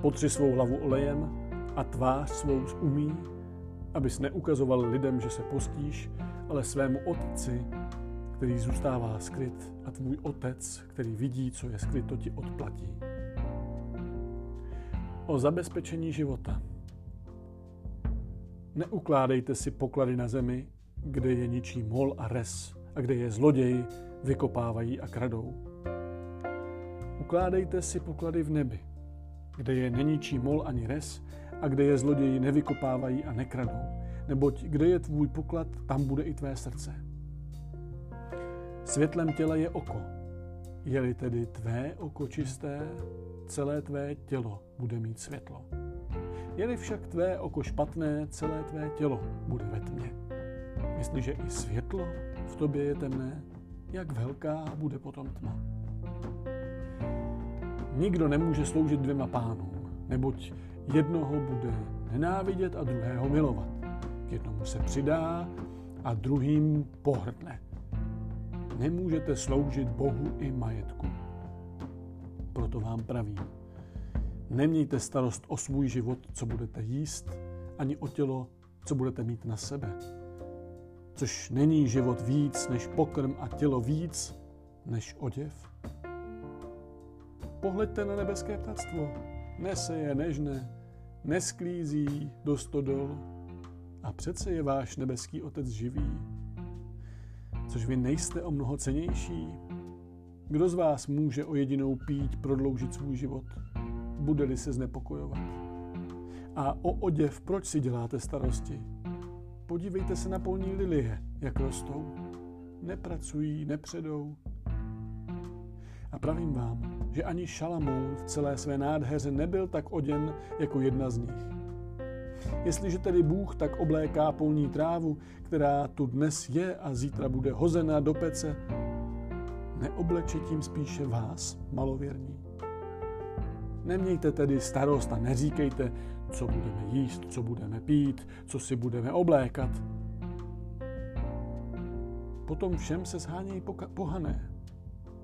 [0.02, 1.41] Potři svou hlavu olejem
[1.76, 3.16] a tvář svou umí,
[3.94, 6.10] abys neukazoval lidem, že se postíš,
[6.48, 7.66] ale svému otci,
[8.32, 12.88] který zůstává skryt a tvůj otec, který vidí, co je skryto, ti odplatí.
[15.26, 16.62] O zabezpečení života.
[18.74, 23.84] Neukládejte si poklady na zemi, kde je ničí mol a res a kde je zloději,
[24.24, 25.54] vykopávají a kradou.
[27.20, 28.80] Ukládejte si poklady v nebi,
[29.56, 31.22] kde je neničí mol ani res
[31.62, 34.02] a kde je zloději nevykopávají a nekradou.
[34.28, 36.94] Neboť kde je tvůj poklad, tam bude i tvé srdce.
[38.84, 39.96] Světlem těla je oko.
[40.84, 42.80] Je-li tedy tvé oko čisté,
[43.46, 45.64] celé tvé tělo bude mít světlo.
[46.56, 50.12] Je-li však tvé oko špatné, celé tvé tělo bude ve tmě.
[50.98, 52.06] Jestliže i světlo
[52.46, 53.42] v tobě je temné,
[53.92, 55.58] jak velká bude potom tma.
[57.96, 60.52] Nikdo nemůže sloužit dvěma pánům, neboť
[60.94, 61.74] jednoho bude
[62.12, 63.68] nenávidět a druhého milovat.
[64.28, 65.48] K jednomu se přidá
[66.04, 67.60] a druhým pohrdne.
[68.78, 71.06] Nemůžete sloužit Bohu i majetku.
[72.52, 73.38] Proto vám pravím,
[74.50, 77.30] nemějte starost o svůj život, co budete jíst,
[77.78, 78.46] ani o tělo,
[78.84, 79.92] co budete mít na sebe.
[81.14, 84.42] Což není život víc než pokrm a tělo víc
[84.86, 85.68] než oděv.
[87.60, 89.31] Pohleďte na nebeské ptactvo.
[89.62, 90.70] Neseje, nežne,
[91.24, 93.18] nesklízí do stodol
[94.02, 96.10] a přece je váš nebeský otec živý.
[97.68, 99.48] Což vy nejste o mnoho cenější.
[100.48, 103.44] Kdo z vás může o jedinou pít prodloužit svůj život?
[104.18, 105.38] Bude-li se znepokojovat.
[106.56, 108.80] A o oděv proč si děláte starosti?
[109.66, 112.14] Podívejte se na polní lilie, jak rostou.
[112.82, 114.36] Nepracují, nepředou.
[116.12, 121.10] A pravím vám, že ani Šalamoun v celé své nádheře nebyl tak oděn jako jedna
[121.10, 121.52] z nich.
[122.64, 128.00] Jestliže tedy Bůh tak obléká polní trávu, která tu dnes je a zítra bude hozena
[128.00, 128.56] do pece,
[129.80, 132.38] neobleče tím spíše vás, malověrní.
[133.84, 135.92] Nemějte tedy starost a neříkejte,
[136.30, 139.70] co budeme jíst, co budeme pít, co si budeme oblékat.
[142.46, 143.62] Potom všem se shánějí
[143.94, 144.50] pohané.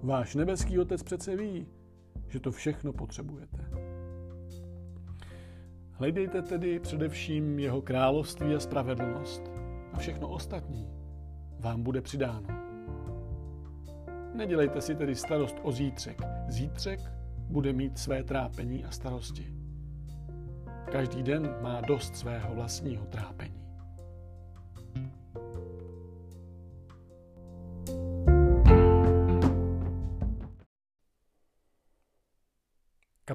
[0.02, 1.66] Váš nebeský otec přece ví,
[2.28, 3.58] že to všechno potřebujete.
[5.92, 9.42] Hledejte tedy především jeho království a spravedlnost
[9.92, 10.88] a všechno ostatní
[11.60, 12.46] vám bude přidáno.
[14.34, 16.20] Nedělejte si tedy starost o zítřek.
[16.48, 17.00] Zítřek
[17.38, 19.46] bude mít své trápení a starosti.
[20.92, 23.57] Každý den má dost svého vlastního trápení.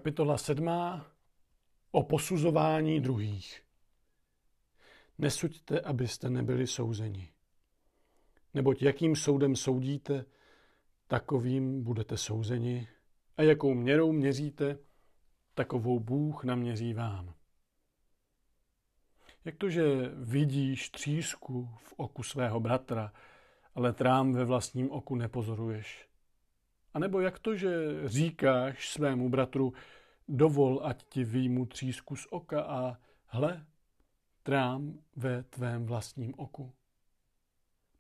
[0.04, 0.70] Kapitola 7.
[1.92, 3.62] O posuzování druhých.
[5.18, 7.32] Nesuďte, abyste nebyli souzeni.
[8.54, 10.26] Neboť jakým soudem soudíte,
[11.08, 12.88] takovým budete souzeni
[13.38, 14.78] a jakou měrou měříte,
[15.54, 17.34] takovou Bůh naměří vám.
[19.46, 19.84] Jak to, že
[20.16, 23.14] vidíš třísku v oku svého bratra,
[23.76, 26.13] ale trám ve vlastním oku nepozoruješ?
[26.94, 27.70] A nebo jak to, že
[28.06, 29.74] říkáš svému bratru,
[30.28, 33.66] dovol, ať ti výjmu třísku z oka a hle,
[34.44, 36.74] trám ve tvém vlastním oku.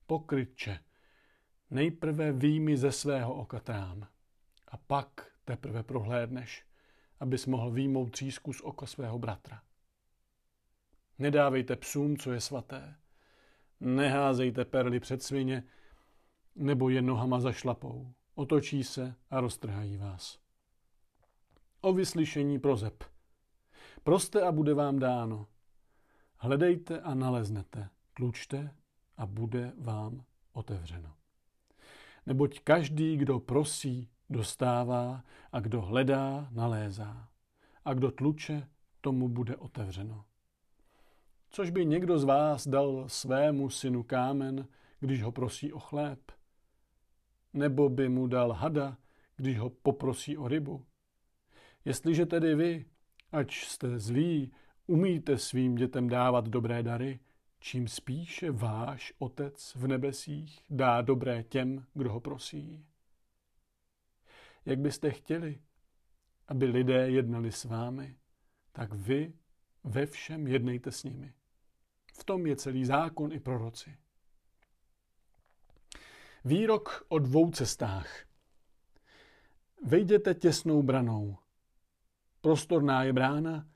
[0.05, 0.79] Pokrytče,
[1.69, 4.07] nejprve výjmi ze svého oka trám
[4.67, 6.65] a pak teprve prohlédneš,
[7.19, 9.61] abys mohl výjmout třísku z oka svého bratra.
[11.19, 12.95] Nedávejte psům, co je svaté.
[13.79, 15.63] Neházejte perly před svině,
[16.55, 18.13] nebo je nohama za šlapou.
[18.35, 20.39] Otočí se a roztrhají vás.
[21.81, 23.03] O vyslyšení prozeb.
[24.03, 25.47] Proste a bude vám dáno.
[26.37, 27.89] Hledejte a naleznete.
[28.13, 28.75] Tlučte
[29.17, 31.13] a bude vám otevřeno.
[32.25, 37.29] Neboť každý, kdo prosí, dostává a kdo hledá, nalézá.
[37.85, 38.69] A kdo tluče,
[39.01, 40.25] tomu bude otevřeno.
[41.49, 44.67] Což by někdo z vás dal svému synu kámen,
[44.99, 46.19] když ho prosí o chléb?
[47.53, 48.97] Nebo by mu dal hada,
[49.35, 50.85] když ho poprosí o rybu?
[51.85, 52.85] Jestliže tedy vy,
[53.31, 54.51] ač jste zlí,
[54.87, 57.19] umíte svým dětem dávat dobré dary,
[57.59, 62.85] čím spíše váš Otec v nebesích dá dobré těm, kdo ho prosí.
[64.65, 65.59] Jak byste chtěli,
[66.47, 68.15] aby lidé jednali s vámi,
[68.71, 69.33] tak vy
[69.83, 71.33] ve všem jednejte s nimi.
[72.13, 73.97] V tom je celý zákon i proroci.
[76.45, 78.25] Výrok o dvou cestách.
[79.85, 81.37] Vejděte těsnou branou.
[82.41, 83.67] prostorná je brána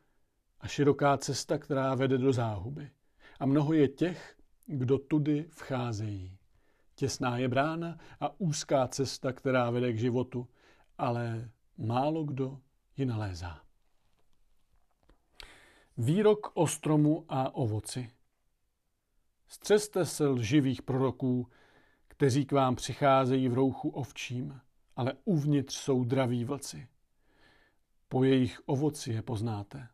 [0.59, 2.91] a široká cesta, která vede do záhuby.
[3.39, 6.37] A mnoho je těch, kdo tudy vcházejí.
[6.95, 10.47] Těsná je brána a úzká cesta, která vede k životu,
[10.97, 12.59] ale málo kdo
[12.97, 13.61] ji nalézá.
[15.97, 18.11] Výrok o stromu a ovoci.
[19.47, 21.47] Střeste se lživých proroků,
[22.17, 24.61] kteří k vám přicházejí v rouchu ovčím,
[24.95, 26.87] ale uvnitř jsou draví vlci.
[28.09, 29.87] Po jejich ovoci je poznáte.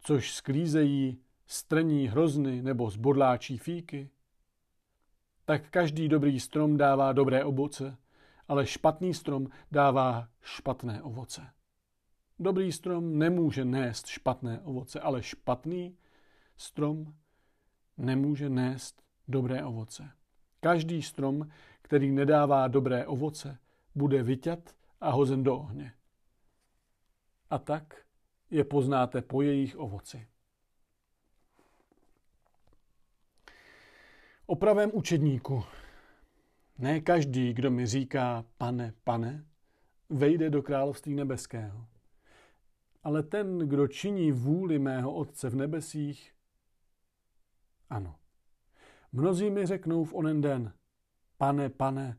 [0.00, 4.10] Což sklízejí strní hrozny nebo zbodláčí fíky.
[5.44, 7.96] Tak každý dobrý strom dává dobré ovoce,
[8.48, 11.50] ale špatný strom dává špatné ovoce.
[12.38, 15.96] Dobrý strom nemůže nést špatné ovoce, ale špatný
[16.56, 17.14] strom
[17.96, 20.10] nemůže nést dobré ovoce.
[20.64, 21.50] Každý strom,
[21.82, 23.58] který nedává dobré ovoce,
[23.94, 25.94] bude vyťat a hozen do ohně.
[27.50, 28.04] A tak
[28.50, 30.28] je poznáte po jejich ovoci.
[34.46, 35.64] O pravém učedníku.
[36.78, 39.46] Ne každý, kdo mi říká pane, pane,
[40.08, 41.86] vejde do království nebeského.
[43.02, 46.34] Ale ten, kdo činí vůli mého Otce v nebesích,
[47.90, 48.21] ano.
[49.12, 50.72] Mnozí mi řeknou v onen den,
[51.36, 52.18] pane, pane,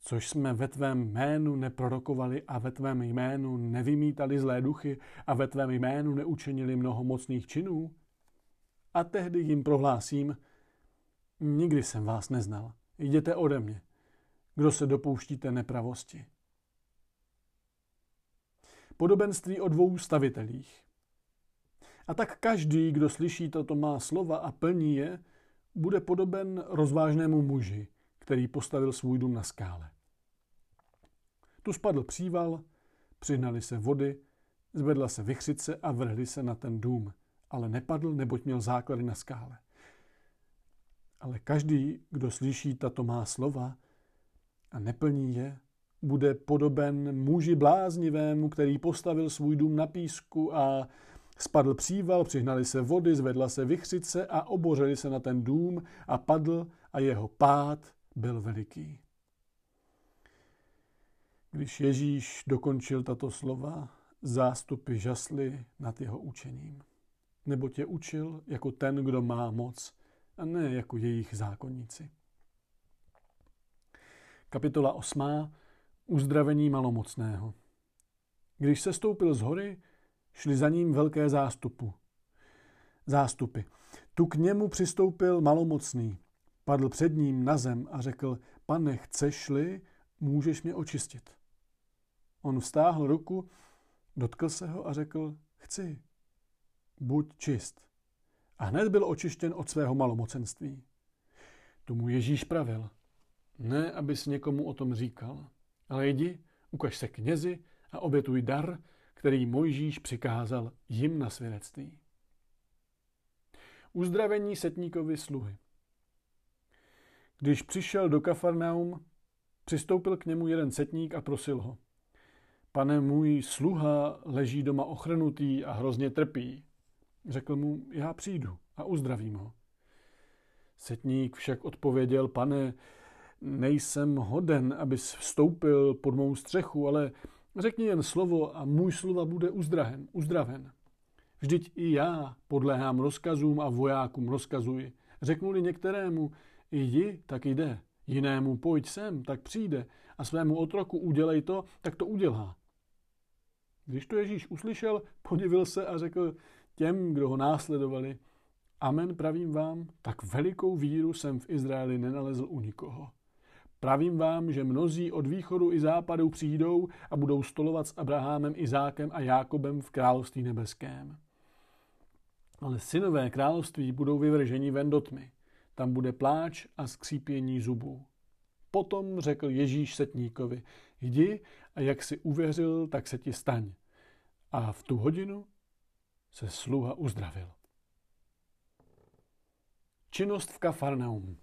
[0.00, 5.48] což jsme ve tvém jménu neprorokovali a ve tvém jménu nevymítali zlé duchy a ve
[5.48, 7.94] tvém jménu neučinili mnoho mocných činů?
[8.94, 10.36] A tehdy jim prohlásím,
[11.40, 13.82] nikdy jsem vás neznal, jděte ode mě,
[14.54, 16.26] kdo se dopouštíte nepravosti.
[18.96, 20.82] Podobenství o dvou stavitelích.
[22.06, 25.18] A tak každý, kdo slyší toto má slova a plní je,
[25.76, 29.90] bude podoben rozvážnému muži, který postavil svůj dům na skále.
[31.62, 32.60] Tu spadl příval,
[33.18, 34.18] přihnali se vody,
[34.74, 37.12] zvedla se vychřice a vrhli se na ten dům,
[37.50, 39.58] ale nepadl, neboť měl základy na skále.
[41.20, 43.76] Ale každý, kdo slyší tato má slova
[44.70, 45.58] a neplní je,
[46.02, 50.88] bude podoben muži bláznivému, který postavil svůj dům na písku a
[51.38, 56.18] spadl příval, přihnali se vody, zvedla se vychřice a obořili se na ten dům a
[56.18, 59.00] padl a jeho pád byl veliký.
[61.50, 63.88] Když Ježíš dokončil tato slova,
[64.22, 66.82] zástupy žasly nad jeho učením.
[67.46, 69.94] Nebo tě učil jako ten, kdo má moc,
[70.36, 72.10] a ne jako jejich zákonníci.
[74.48, 75.22] Kapitola 8.
[76.06, 77.54] Uzdravení malomocného.
[78.58, 79.78] Když se stoupil z hory,
[80.36, 81.94] šli za ním velké zástupu.
[83.06, 83.60] Zástupy.
[84.14, 86.18] Tu k němu přistoupil malomocný.
[86.64, 89.80] Padl před ním na zem a řekl, pane, chceš-li,
[90.20, 91.30] můžeš mě očistit.
[92.42, 93.50] On vstáhl ruku,
[94.16, 96.02] dotkl se ho a řekl, chci,
[97.00, 97.80] buď čist.
[98.58, 100.82] A hned byl očištěn od svého malomocenství.
[101.84, 102.90] Tomu Ježíš pravil,
[103.58, 105.50] ne, abys někomu o tom říkal,
[105.88, 107.58] ale jdi, ukaž se knězi
[107.92, 108.78] a obětuj dar,
[109.26, 111.98] který Mojžíš přikázal jim na svědectví.
[113.92, 115.56] Uzdravení setníkovi sluhy.
[117.38, 119.04] Když přišel do Kafarnaum,
[119.64, 121.78] přistoupil k němu jeden setník a prosil ho.
[122.72, 126.64] Pane, můj sluha leží doma ochrnutý a hrozně trpí.
[127.28, 129.52] Řekl mu, já přijdu a uzdravím ho.
[130.76, 132.74] Setník však odpověděl, pane,
[133.40, 137.12] nejsem hoden, abys vstoupil pod mou střechu, ale
[137.56, 140.08] řekni jen slovo a můj slova bude uzdraven.
[140.12, 140.72] uzdraven.
[141.40, 144.92] Vždyť i já podléhám rozkazům a vojákům rozkazuji.
[145.22, 146.32] Řeknu-li některému,
[146.70, 147.80] jdi, tak jde.
[148.06, 149.86] Jinému pojď sem, tak přijde.
[150.18, 152.56] A svému otroku udělej to, tak to udělá.
[153.86, 156.34] Když to Ježíš uslyšel, podivil se a řekl
[156.74, 158.18] těm, kdo ho následovali,
[158.80, 163.10] Amen, pravím vám, tak velikou víru jsem v Izraeli nenalezl u nikoho.
[163.80, 169.10] Pravím vám, že mnozí od východu i západu přijdou a budou stolovat s Abrahamem, Izákem
[169.12, 171.18] a Jákobem v království nebeském.
[172.60, 175.30] Ale synové království budou vyvrženi ven do tmy.
[175.74, 178.06] Tam bude pláč a skřípění zubů.
[178.70, 180.62] Potom řekl Ježíš setníkovi,
[181.00, 181.40] jdi
[181.74, 183.72] a jak si uvěřil, tak se ti staň.
[184.52, 185.46] A v tu hodinu
[186.32, 187.50] se sluha uzdravil.
[190.10, 191.36] Činnost v Kafarnaum.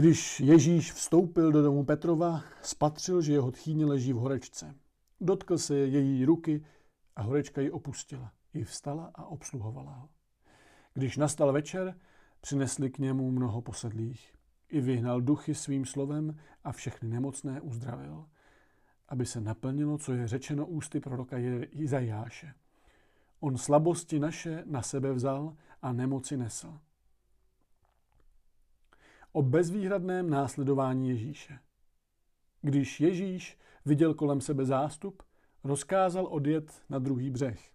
[0.00, 4.74] Když Ježíš vstoupil do domu Petrova, spatřil, že jeho tchýně leží v horečce.
[5.20, 6.64] Dotkl se její ruky
[7.16, 8.32] a horečka ji opustila.
[8.54, 10.08] I vstala a obsluhovala ho.
[10.94, 11.98] Když nastal večer,
[12.40, 14.34] přinesli k němu mnoho posedlých.
[14.68, 18.26] I vyhnal duchy svým slovem a všechny nemocné uzdravil
[19.10, 21.36] aby se naplnilo, co je řečeno ústy proroka
[21.70, 22.54] Izajáše.
[23.40, 26.78] On slabosti naše na sebe vzal a nemoci nesl.
[29.32, 31.58] O bezvýhradném následování Ježíše.
[32.62, 35.22] Když Ježíš viděl kolem sebe zástup,
[35.64, 37.72] rozkázal odjet na druhý břeh.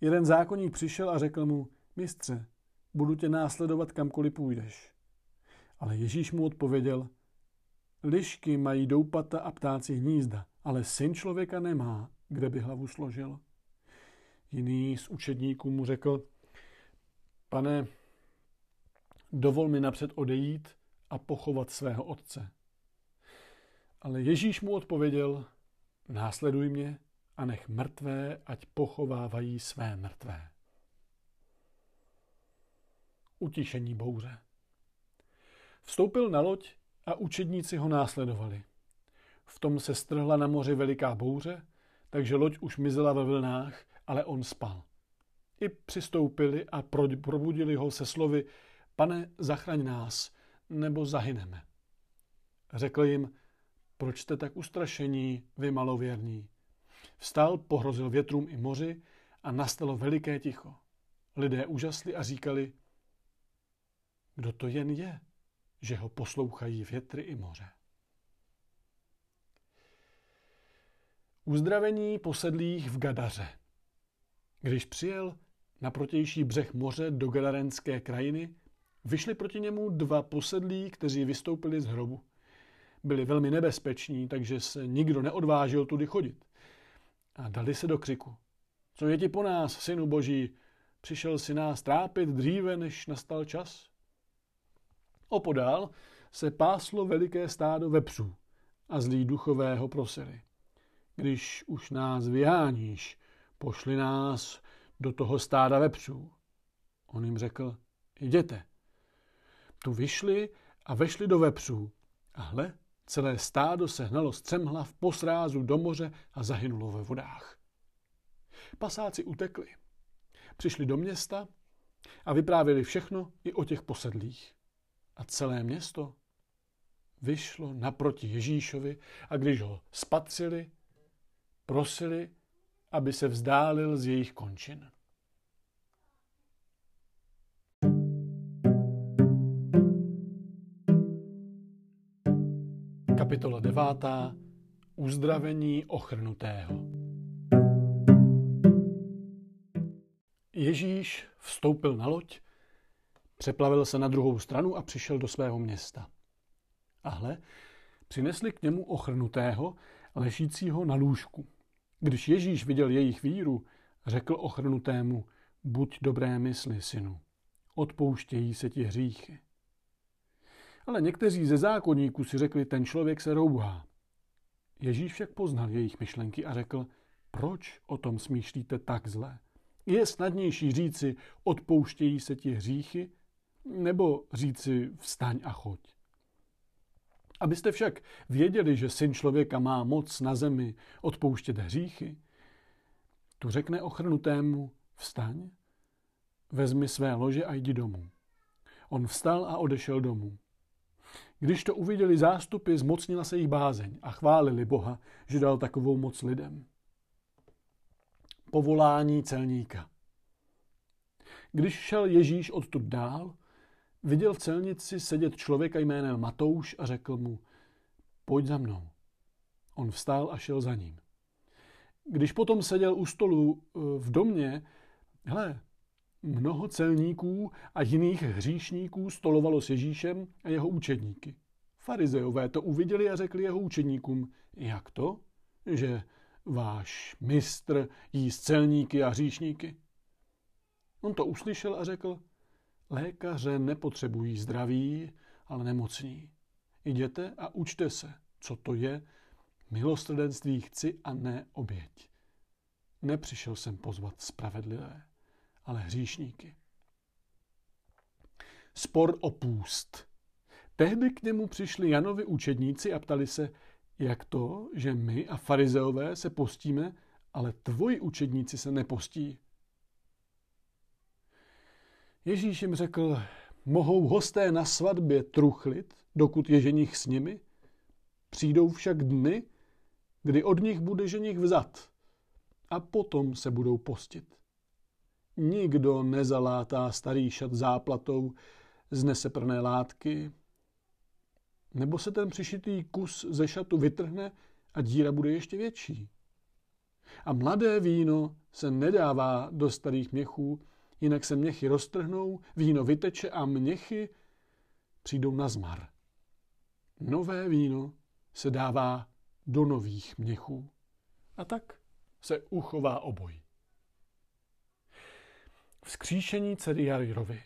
[0.00, 2.46] Jeden zákonník přišel a řekl mu, mistře,
[2.94, 4.92] budu tě následovat kamkoliv půjdeš.
[5.80, 7.08] Ale Ježíš mu odpověděl,
[8.02, 13.40] lišky mají doupata a ptáci hnízda, ale syn člověka nemá, kde by hlavu složil.
[14.52, 16.22] Jiný z učedníků mu řekl,
[17.48, 17.86] pane,
[19.34, 20.68] dovol mi napřed odejít
[21.10, 22.50] a pochovat svého otce.
[24.02, 25.44] Ale Ježíš mu odpověděl,
[26.08, 26.98] následuj mě
[27.36, 30.50] a nech mrtvé, ať pochovávají své mrtvé.
[33.38, 34.38] Utišení bouře.
[35.82, 36.74] Vstoupil na loď
[37.06, 38.64] a učedníci ho následovali.
[39.46, 41.66] V tom se strhla na moři veliká bouře,
[42.10, 44.82] takže loď už mizela ve vlnách, ale on spal.
[45.60, 46.82] I přistoupili a
[47.16, 48.44] probudili ho se slovy,
[48.96, 50.30] pane, zachraň nás,
[50.70, 51.62] nebo zahyneme.
[52.72, 53.34] Řekl jim,
[53.96, 56.48] proč jste tak ustrašení, vy malověrní?
[57.18, 59.02] Vstal, pohrozil větrům i moři
[59.42, 60.74] a nastalo veliké ticho.
[61.36, 62.72] Lidé úžasli a říkali,
[64.34, 65.20] kdo to jen je,
[65.80, 67.68] že ho poslouchají větry i moře.
[71.44, 73.48] Uzdravení posedlých v Gadaře.
[74.60, 75.38] Když přijel
[75.80, 78.54] na protější břeh moře do Gadarenské krajiny,
[79.04, 82.20] vyšli proti němu dva posedlí, kteří vystoupili z hrobu.
[83.04, 86.44] Byli velmi nebezpeční, takže se nikdo neodvážil tudy chodit.
[87.36, 88.36] A dali se do křiku.
[88.94, 90.54] Co je ti po nás, synu boží?
[91.00, 93.86] Přišel si nás trápit dříve, než nastal čas?
[95.28, 95.90] Opodál
[96.32, 98.34] se páslo veliké stádo vepřů
[98.88, 100.42] a zlí duchové ho prosili.
[101.16, 103.18] Když už nás vyháníš,
[103.58, 104.62] pošli nás
[105.00, 106.30] do toho stáda vepřů.
[107.06, 107.76] On jim řekl,
[108.20, 108.62] jděte.
[109.84, 110.48] Tu vyšli
[110.86, 111.92] a vešli do vepřů.
[112.34, 112.74] A hle,
[113.06, 117.58] celé stádo se hnalo střemhla v posrázu do moře a zahynulo ve vodách.
[118.78, 119.66] Pasáci utekli.
[120.56, 121.48] Přišli do města
[122.24, 124.54] a vyprávěli všechno i o těch posedlých
[125.16, 126.14] a celé město
[127.22, 128.98] vyšlo naproti Ježíšovi
[129.30, 130.70] a když ho spatřili,
[131.66, 132.30] prosili,
[132.90, 134.90] aby se vzdálil z jejich končin.
[143.34, 143.84] Kapitola 9.
[144.96, 146.80] Uzdravení ochrnutého.
[150.52, 152.40] Ježíš vstoupil na loď
[153.38, 156.10] Přeplavil se na druhou stranu a přišel do svého města.
[157.04, 157.38] A hle,
[158.08, 159.74] přinesli k němu ochrnutého,
[160.14, 161.46] ležícího na lůžku.
[162.00, 163.64] Když Ježíš viděl jejich víru,
[164.06, 165.24] řekl ochrnutému,
[165.64, 167.20] buď dobré mysli, synu,
[167.74, 169.40] odpouštějí se ti hříchy.
[170.86, 173.86] Ale někteří ze zákonníků si řekli, ten člověk se rouhá.
[174.80, 176.86] Ježíš však poznal jejich myšlenky a řekl,
[177.30, 179.38] proč o tom smýšlíte tak zlé?
[179.86, 183.10] Je snadnější říci, odpouštějí se ti hříchy,
[183.64, 185.80] nebo říci vstaň a choď.
[187.40, 192.16] Abyste však věděli, že syn člověka má moc na zemi odpouštět hříchy,
[193.38, 195.50] tu řekne ochrnutému vstaň,
[196.52, 198.10] vezmi své lože a jdi domů.
[198.88, 200.38] On vstal a odešel domů.
[201.44, 206.22] Když to uviděli zástupy, zmocnila se jich bázeň a chválili Boha, že dal takovou moc
[206.22, 206.64] lidem.
[208.50, 209.90] Povolání celníka.
[211.52, 213.34] Když šel Ježíš odtud dál,
[214.02, 217.38] Viděl v celnici sedět člověka jménem Matouš a řekl mu,
[218.24, 218.88] pojď za mnou.
[219.74, 220.98] On vstál a šel za ním.
[222.04, 224.66] Když potom seděl u stolu eh, v domě,
[225.24, 225.60] hle,
[226.24, 231.36] mnoho celníků a jiných hříšníků stolovalo s Ježíšem a jeho učedníky.
[231.78, 235.20] Farizeové to uviděli a řekli jeho učedníkům, jak to,
[235.66, 236.02] že
[236.44, 239.76] váš mistr jí s celníky a hříšníky?
[241.00, 242.20] On to uslyšel a řekl,
[242.90, 245.12] Lékaře nepotřebují zdraví,
[245.46, 246.30] ale nemocní.
[246.84, 249.02] Jděte a učte se, co to je.
[249.70, 252.10] Milostrdenství chci a ne oběť.
[253.02, 255.02] Nepřišel jsem pozvat spravedlivé,
[255.64, 256.54] ale hříšníky.
[258.74, 260.08] Spor o půst.
[260.76, 263.50] Tehdy k němu přišli Janovi učedníci a ptali se,
[263.98, 266.94] jak to, že my a farizeové se postíme,
[267.32, 269.38] ale tvoji učedníci se nepostí.
[272.24, 273.22] Ježíš jim řekl,
[273.64, 277.40] mohou hosté na svatbě truchlit, dokud je ženich s nimi?
[278.30, 279.42] Přijdou však dny,
[280.22, 281.90] kdy od nich bude ženich vzat
[282.68, 284.43] a potom se budou postit.
[285.36, 288.32] Nikdo nezalátá starý šat záplatou
[288.90, 290.32] z neseprné látky,
[291.74, 294.32] nebo se ten přišitý kus ze šatu vytrhne
[294.74, 296.08] a díra bude ještě větší.
[297.24, 300.60] A mladé víno se nedává do starých měchů,
[301.00, 304.08] jinak se měchy roztrhnou, víno vyteče a měchy
[305.02, 305.88] přijdou na zmar.
[307.00, 307.92] Nové víno
[308.34, 309.06] se dává
[309.46, 310.70] do nových měchů.
[311.36, 311.80] A tak
[312.20, 313.43] se uchová oboj.
[315.84, 317.42] Vzkříšení dcery Jarirovi.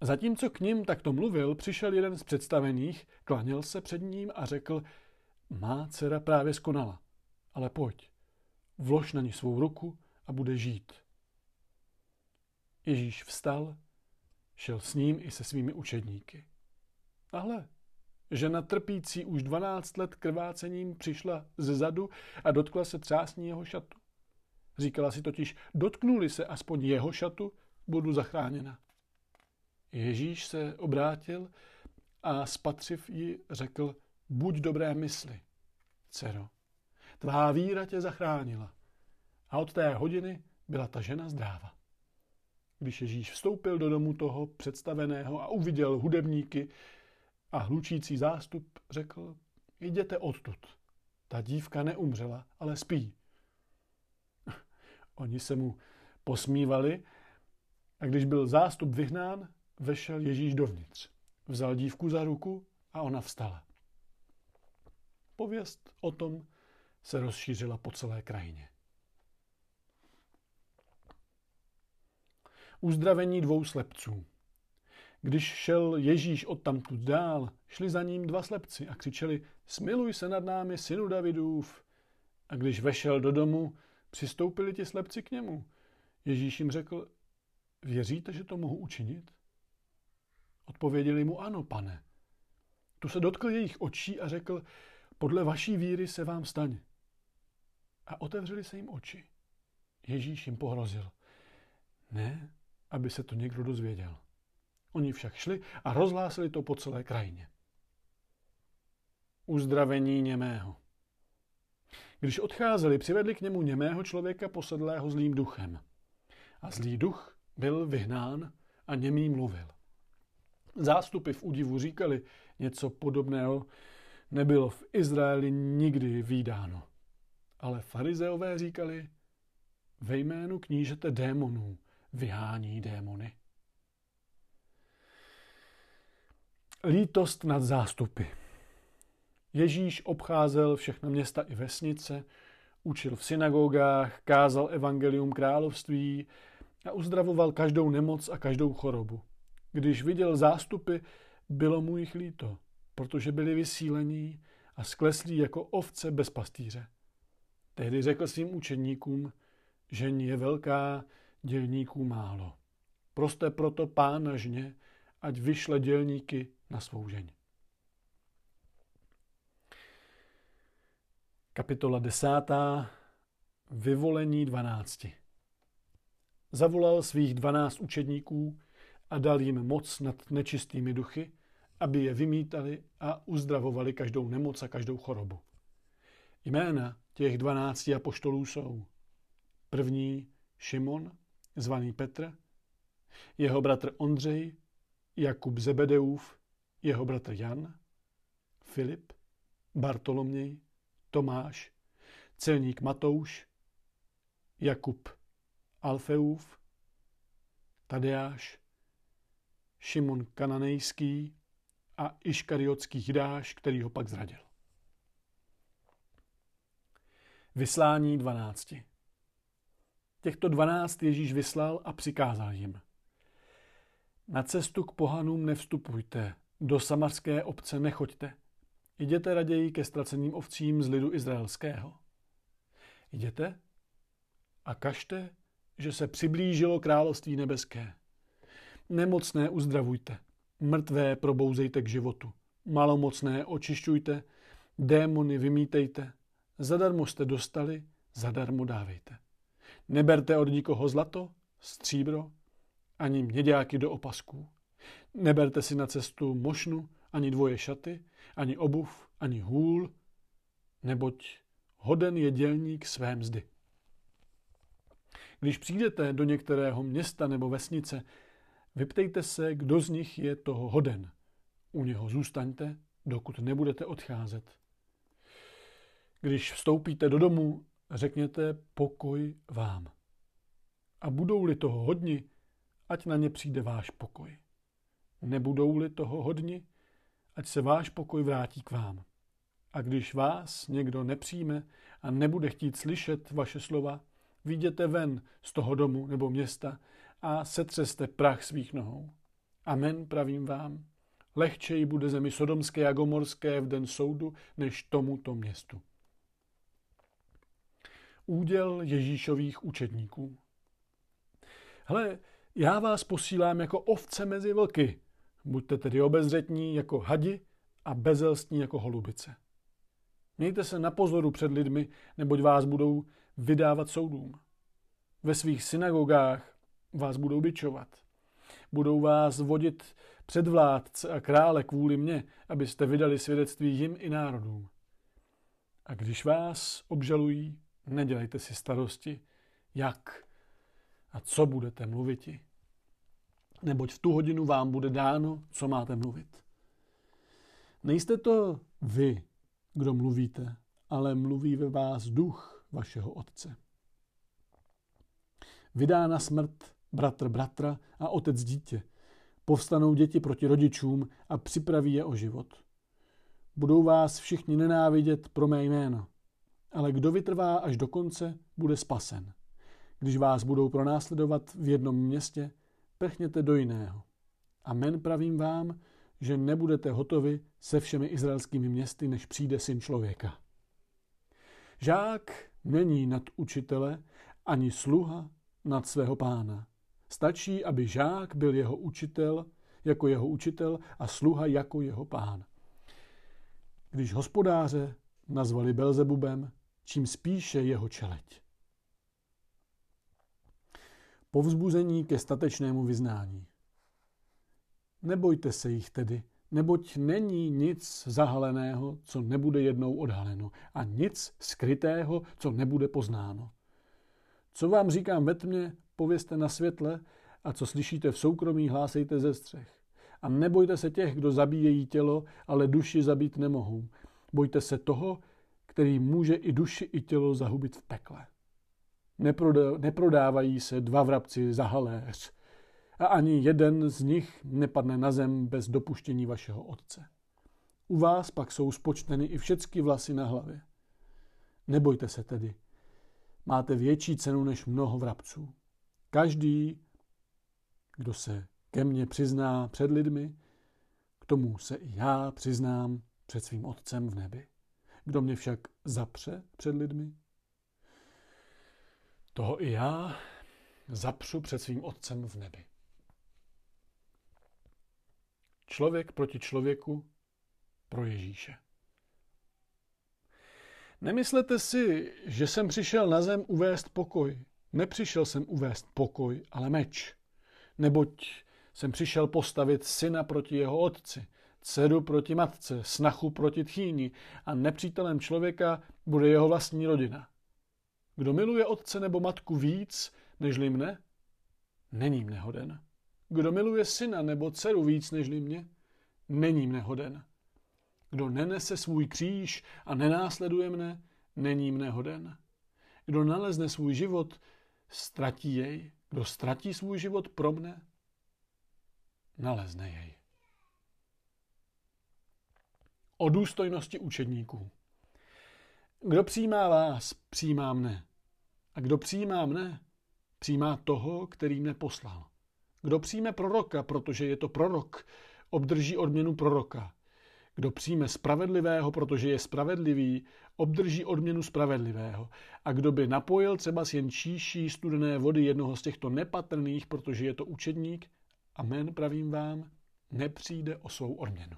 [0.00, 4.82] Zatímco k ním takto mluvil, přišel jeden z představených, klaněl se před ním a řekl,
[5.50, 7.02] má dcera právě skonala,
[7.54, 8.10] ale pojď,
[8.78, 10.92] vlož na ní svou ruku a bude žít.
[12.86, 13.76] Ježíš vstal,
[14.56, 16.46] šel s ním i se svými učedníky.
[17.32, 17.68] A hle,
[18.30, 22.10] žena trpící už 12 let krvácením přišla ze zadu
[22.44, 23.97] a dotkla se třásní jeho šatu.
[24.78, 27.52] Říkala si totiž, dotknuli se aspoň jeho šatu,
[27.86, 28.78] budu zachráněna.
[29.92, 31.50] Ježíš se obrátil
[32.22, 33.96] a spatřiv ji řekl,
[34.28, 35.40] buď dobré mysli,
[36.10, 36.48] dcero,
[37.18, 38.74] tvá víra tě zachránila.
[39.50, 41.74] A od té hodiny byla ta žena zdráva.
[42.78, 46.68] Když Ježíš vstoupil do domu toho představeného a uviděl hudebníky
[47.52, 49.36] a hlučící zástup, řekl,
[49.80, 50.58] jděte odtud.
[51.28, 53.14] Ta dívka neumřela, ale spí.
[55.20, 55.76] Oni se mu
[56.24, 57.02] posmívali
[58.00, 59.48] a když byl zástup vyhnán,
[59.80, 61.08] vešel Ježíš dovnitř.
[61.48, 63.64] Vzal dívku za ruku a ona vstala.
[65.36, 66.46] Pověst o tom
[67.02, 68.68] se rozšířila po celé krajině.
[72.80, 74.24] Uzdravení dvou slepců.
[75.22, 80.44] Když šel Ježíš odtamtud dál, šli za ním dva slepci a křičeli Smiluj se nad
[80.44, 81.82] námi, synu Davidův.
[82.48, 83.76] A když vešel do domu,
[84.10, 85.64] přistoupili ti slepci k němu.
[86.24, 87.10] Ježíš jim řekl,
[87.82, 89.30] věříte, že to mohu učinit?
[90.64, 92.02] Odpověděli mu ano, pane.
[92.98, 94.62] Tu se dotkl jejich očí a řekl,
[95.18, 96.84] podle vaší víry se vám stane.
[98.06, 99.24] A otevřeli se jim oči.
[100.06, 101.10] Ježíš jim pohrozil.
[102.10, 102.50] Ne,
[102.90, 104.18] aby se to někdo dozvěděl.
[104.92, 107.48] Oni však šli a rozhlásili to po celé krajině.
[109.46, 110.76] Uzdravení němého.
[112.20, 115.80] Když odcházeli, přivedli k němu němého člověka posedlého zlým duchem.
[116.62, 118.52] A zlý duch byl vyhnán
[118.86, 119.68] a němý mluvil.
[120.76, 122.22] Zástupy v údivu říkali,
[122.58, 123.66] něco podobného
[124.30, 126.82] nebylo v Izraeli nikdy výdáno.
[127.60, 129.08] Ale farizeové říkali,
[130.00, 131.78] ve jménu knížete démonů
[132.12, 133.32] vyhání démony.
[136.84, 138.22] Lítost nad zástupy.
[139.52, 142.24] Ježíš obcházel všechna města i vesnice,
[142.82, 146.26] učil v synagogách, kázal evangelium království
[146.86, 149.20] a uzdravoval každou nemoc a každou chorobu.
[149.72, 150.96] Když viděl zástupy,
[151.48, 152.58] bylo mu jich líto,
[152.94, 154.40] protože byli vysílení
[154.76, 156.86] a skleslí jako ovce bez pastýře.
[157.74, 159.32] Tehdy řekl svým učeníkům,
[159.90, 161.04] že je velká,
[161.42, 162.54] dělníků málo.
[163.14, 164.74] Proste proto pána žně,
[165.22, 167.28] ať vyšle dělníky na svou žeň.
[171.58, 172.90] Kapitola desátá.
[173.70, 175.14] Vyvolení dvanácti.
[176.52, 178.58] Zavolal svých dvanáct učedníků
[179.10, 181.32] a dal jim moc nad nečistými duchy,
[181.80, 185.38] aby je vymítali a uzdravovali každou nemoc a každou chorobu.
[186.44, 188.84] Jména těch dvanácti apoštolů jsou
[189.70, 190.28] první
[190.58, 191.12] Šimon,
[191.56, 192.32] zvaný Petr,
[193.38, 194.54] jeho bratr Ondřej,
[195.16, 196.38] Jakub Zebedeův,
[196.82, 197.74] jeho bratr Jan,
[198.64, 199.12] Filip,
[199.74, 200.58] Bartoloměj,
[201.10, 201.72] Tomáš,
[202.36, 203.46] celník Matouš,
[204.60, 205.08] Jakub
[205.82, 206.58] Alfeův,
[207.86, 208.58] Tadeáš,
[209.78, 211.36] Šimon Kananejský
[211.96, 214.38] a Iškariotský Jidáš, který ho pak zradil.
[217.54, 218.84] Vyslání dvanácti.
[220.20, 222.80] Těchto dvanáct Ježíš vyslal a přikázal jim.
[224.28, 228.34] Na cestu k pohanům nevstupujte, do samarské obce nechoďte.
[228.98, 231.94] Jděte raději ke ztraceným ovcím z lidu izraelského.
[233.12, 233.60] Jděte
[234.64, 235.30] a kažte,
[235.78, 237.92] že se přiblížilo království nebeské.
[238.88, 240.18] Nemocné uzdravujte,
[240.60, 242.32] mrtvé probouzejte k životu,
[242.64, 244.22] malomocné očišťujte,
[244.78, 246.12] démony vymítejte,
[246.58, 247.84] zadarmo jste dostali,
[248.14, 249.18] zadarmo dávejte.
[249.88, 251.28] Neberte od nikoho zlato,
[251.60, 252.30] stříbro,
[252.98, 254.48] ani měďáky do opasků.
[255.14, 258.04] Neberte si na cestu mošnu, ani dvoje šaty,
[258.36, 259.94] ani obuv, ani hůl,
[260.82, 261.38] neboť
[261.76, 263.48] hoden je dělník své mzdy.
[265.40, 268.02] Když přijdete do některého města nebo vesnice,
[268.74, 271.10] vyptejte se, kdo z nich je toho hoden.
[271.72, 274.58] U něho zůstaňte, dokud nebudete odcházet.
[276.20, 279.92] Když vstoupíte do domu, řekněte pokoj vám.
[281.00, 282.24] A budou-li toho hodni,
[282.88, 284.38] ať na ně přijde váš pokoj.
[285.22, 286.66] Nebudou-li toho hodni,
[287.38, 289.04] ať se váš pokoj vrátí k vám.
[289.72, 291.62] A když vás někdo nepřijme
[292.02, 294.00] a nebude chtít slyšet vaše slova,
[294.44, 296.80] vyjděte ven z toho domu nebo města
[297.22, 299.10] a setřeste prach svých nohou.
[299.64, 300.84] Amen, pravím vám.
[301.36, 305.80] Lehčej bude zemi sodomské a gomorské v den soudu, než tomuto městu.
[308.26, 310.36] Úděl Ježíšových učedníků.
[311.84, 312.18] Hle,
[312.54, 315.00] já vás posílám jako ovce mezi vlky.
[315.44, 317.40] Buďte tedy obezřetní jako hadi
[317.84, 319.36] a bezelstní jako holubice.
[320.38, 323.04] Mějte se na pozoru před lidmi, neboť vás budou
[323.36, 324.32] vydávat soudům.
[325.22, 326.58] Ve svých synagogách
[326.92, 327.88] vás budou bičovat.
[328.72, 334.68] Budou vás vodit před vládce a krále kvůli mně, abyste vydali svědectví jim i národům.
[335.86, 339.20] A když vás obžalují, nedělejte si starosti,
[339.74, 340.24] jak
[341.12, 342.40] a co budete mluviti.
[343.62, 346.28] Neboť v tu hodinu vám bude dáno, co máte mluvit.
[347.84, 349.22] Nejste to vy,
[349.74, 350.56] kdo mluvíte,
[350.90, 353.56] ale mluví ve vás duch vašeho Otce.
[355.74, 358.82] Vydá na smrt bratr bratra a otec dítě.
[359.44, 362.46] Povstanou děti proti rodičům a připraví je o život.
[363.56, 366.06] Budou vás všichni nenávidět pro mé jméno,
[366.72, 369.32] ale kdo vytrvá až do konce, bude spasen.
[369.98, 372.50] Když vás budou pronásledovat v jednom městě,
[372.98, 374.02] prchněte do jiného.
[374.64, 375.80] Amen pravím vám,
[376.20, 380.38] že nebudete hotovi se všemi izraelskými městy, než přijde syn člověka.
[381.80, 384.02] Žák není nad učitele,
[384.46, 385.30] ani sluha
[385.64, 386.66] nad svého pána.
[387.08, 389.46] Stačí, aby žák byl jeho učitel,
[389.84, 392.44] jako jeho učitel a sluha jako jeho pán.
[393.90, 394.94] Když hospodáře
[395.28, 396.52] nazvali Belzebubem,
[396.84, 398.40] čím spíše jeho čeleť.
[401.30, 403.46] Povzbuzení ke statečnému vyznání.
[405.02, 412.22] Nebojte se jich tedy, neboť není nic zahaleného, co nebude jednou odhaleno, a nic skrytého,
[412.38, 413.50] co nebude poznáno.
[414.54, 417.00] Co vám říkám ve tmě, povězte na světle,
[417.44, 419.80] a co slyšíte v soukromí, hlásejte ze střech.
[420.22, 423.88] A nebojte se těch, kdo zabíjejí tělo, ale duši zabít nemohou.
[424.32, 425.18] Bojte se toho,
[425.66, 428.26] který může i duši, i tělo zahubit v pekle.
[429.78, 432.32] Neprodávají se dva vrabci za haléř
[432.98, 437.06] a ani jeden z nich nepadne na zem bez dopuštění vašeho otce.
[437.88, 440.60] U vás pak jsou spočteny i všechny vlasy na hlavě.
[441.66, 442.54] Nebojte se tedy.
[443.46, 445.54] Máte větší cenu než mnoho vrabců.
[446.10, 446.80] Každý,
[447.96, 450.34] kdo se ke mně přizná před lidmi,
[451.18, 454.48] k tomu se i já přiznám před svým otcem v nebi.
[455.04, 457.14] Kdo mě však zapře před lidmi,
[459.38, 460.16] toho i já
[460.88, 462.64] zapřu před svým otcem v nebi.
[465.66, 467.04] Člověk proti člověku
[467.88, 468.54] pro Ježíše.
[471.00, 474.38] Nemyslete si, že jsem přišel na zem uvést pokoj.
[474.72, 477.14] Nepřišel jsem uvést pokoj, ale meč.
[477.78, 478.26] Neboť
[478.74, 481.26] jsem přišel postavit syna proti jeho otci,
[481.60, 484.10] dceru proti matce, snachu proti tchýni
[484.46, 487.28] a nepřítelem člověka bude jeho vlastní rodina.
[488.18, 490.98] Kdo miluje otce nebo matku víc, nežli mne,
[491.92, 492.82] není mne hoden.
[493.28, 495.68] Kdo miluje syna nebo dceru víc nežli mě,
[496.28, 497.24] není mne hoden.
[498.10, 501.02] Kdo nenese svůj kříž a nenásleduje mne,
[501.36, 502.38] není mne hoden.
[503.06, 504.40] Kdo nalezne svůj život,
[504.88, 505.92] ztratí jej.
[506.10, 507.86] Kdo ztratí svůj život pro mne,
[509.38, 510.14] nalezne jej.
[513.16, 514.70] O důstojnosti učedníků.
[516.00, 518.07] Kdo přijímá vás, přijímá mne.
[518.78, 519.80] A kdo přijímá mne,
[520.38, 522.26] přijímá toho, který mne poslal.
[522.82, 525.06] Kdo přijme proroka, protože je to prorok,
[525.50, 526.92] obdrží odměnu proroka.
[527.54, 530.24] Kdo přijme spravedlivého, protože je spravedlivý,
[530.56, 532.28] obdrží odměnu spravedlivého.
[532.64, 537.34] A kdo by napojil třeba jen číší studené vody jednoho z těchto nepatrných, protože je
[537.34, 538.10] to učedník,
[538.56, 539.70] amen pravím vám,
[540.10, 541.56] nepřijde o svou odměnu.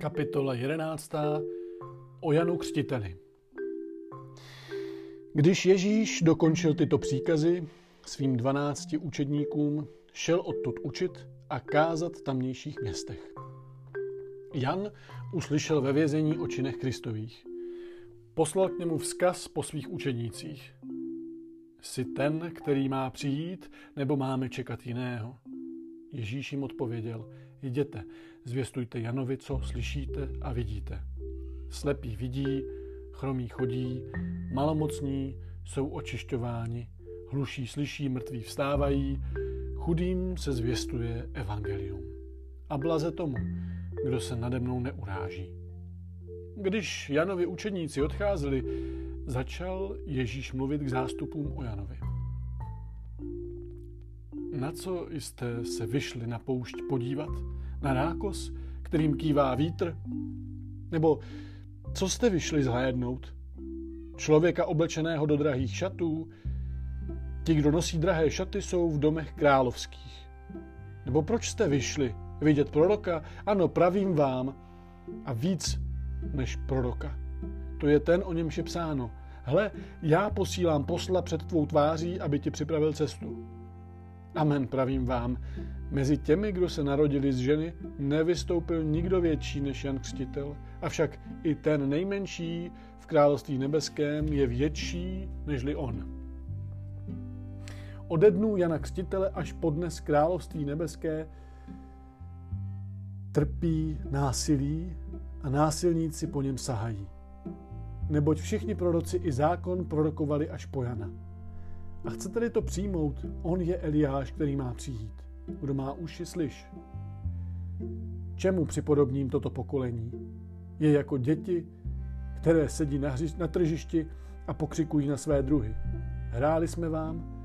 [0.00, 1.12] Kapitola 11.
[2.20, 3.16] O Janu Křtiteli.
[5.34, 7.68] Když Ježíš dokončil tyto příkazy
[8.06, 11.10] svým dvanácti učedníkům, šel odtud učit
[11.50, 13.34] a kázat v tamnějších městech.
[14.54, 14.92] Jan
[15.34, 17.46] uslyšel ve vězení o činech Kristových.
[18.34, 20.74] Poslal k němu vzkaz po svých učenících.
[21.82, 25.36] Jsi ten, který má přijít, nebo máme čekat jiného?
[26.12, 27.30] Ježíš jim odpověděl,
[27.62, 28.04] jděte,
[28.44, 31.00] zvěstujte Janovi, co slyšíte a vidíte.
[31.70, 32.62] Slepí vidí,
[33.12, 34.02] chromí chodí,
[34.52, 36.88] malomocní jsou očišťováni,
[37.30, 39.22] hluší slyší, mrtví vstávají,
[39.76, 42.00] chudým se zvěstuje evangelium.
[42.68, 43.36] A blaze tomu,
[44.04, 45.50] kdo se nade mnou neuráží.
[46.56, 48.64] Když Janovi učeníci odcházeli,
[49.26, 51.98] začal Ježíš mluvit k zástupům o Janovi.
[54.52, 57.30] Na co jste se vyšli na poušť podívat?
[57.82, 58.52] Na rákos,
[58.82, 59.96] kterým kývá vítr?
[60.90, 61.18] Nebo
[61.92, 63.34] co jste vyšli zhlédnout?
[64.16, 66.28] Člověka oblečeného do drahých šatů?
[67.44, 70.28] Ti, kdo nosí drahé šaty, jsou v domech královských.
[71.06, 73.22] Nebo proč jste vyšli vidět proroka?
[73.46, 74.54] Ano, pravím vám.
[75.24, 75.80] A víc
[76.34, 77.18] než proroka.
[77.80, 79.10] To je ten, o němž je psáno.
[79.42, 79.70] Hle,
[80.02, 83.57] já posílám posla před tvou tváří, aby ti připravil cestu.
[84.34, 85.36] Amen, pravím vám.
[85.90, 90.56] Mezi těmi, kdo se narodili z ženy, nevystoupil nikdo větší než Jan Křtitel.
[90.82, 96.18] Avšak i ten nejmenší v království nebeském je větší nežli on.
[98.08, 101.28] Ode dnů Jana Křtitele až po dnes království nebeské
[103.32, 104.96] trpí násilí
[105.42, 107.08] a násilníci po něm sahají.
[108.10, 111.27] Neboť všichni proroci i zákon prorokovali až po Jana.
[112.04, 115.12] A chcete-li to přijmout, on je Eliáš, který má přijít.
[115.60, 116.66] Kdo má uši, slyš.
[118.34, 120.12] Čemu připodobním toto pokolení?
[120.78, 121.66] Je jako děti,
[122.40, 124.06] které sedí na, hři- na tržišti
[124.46, 125.74] a pokřikují na své druhy.
[126.30, 127.44] Hráli jsme vám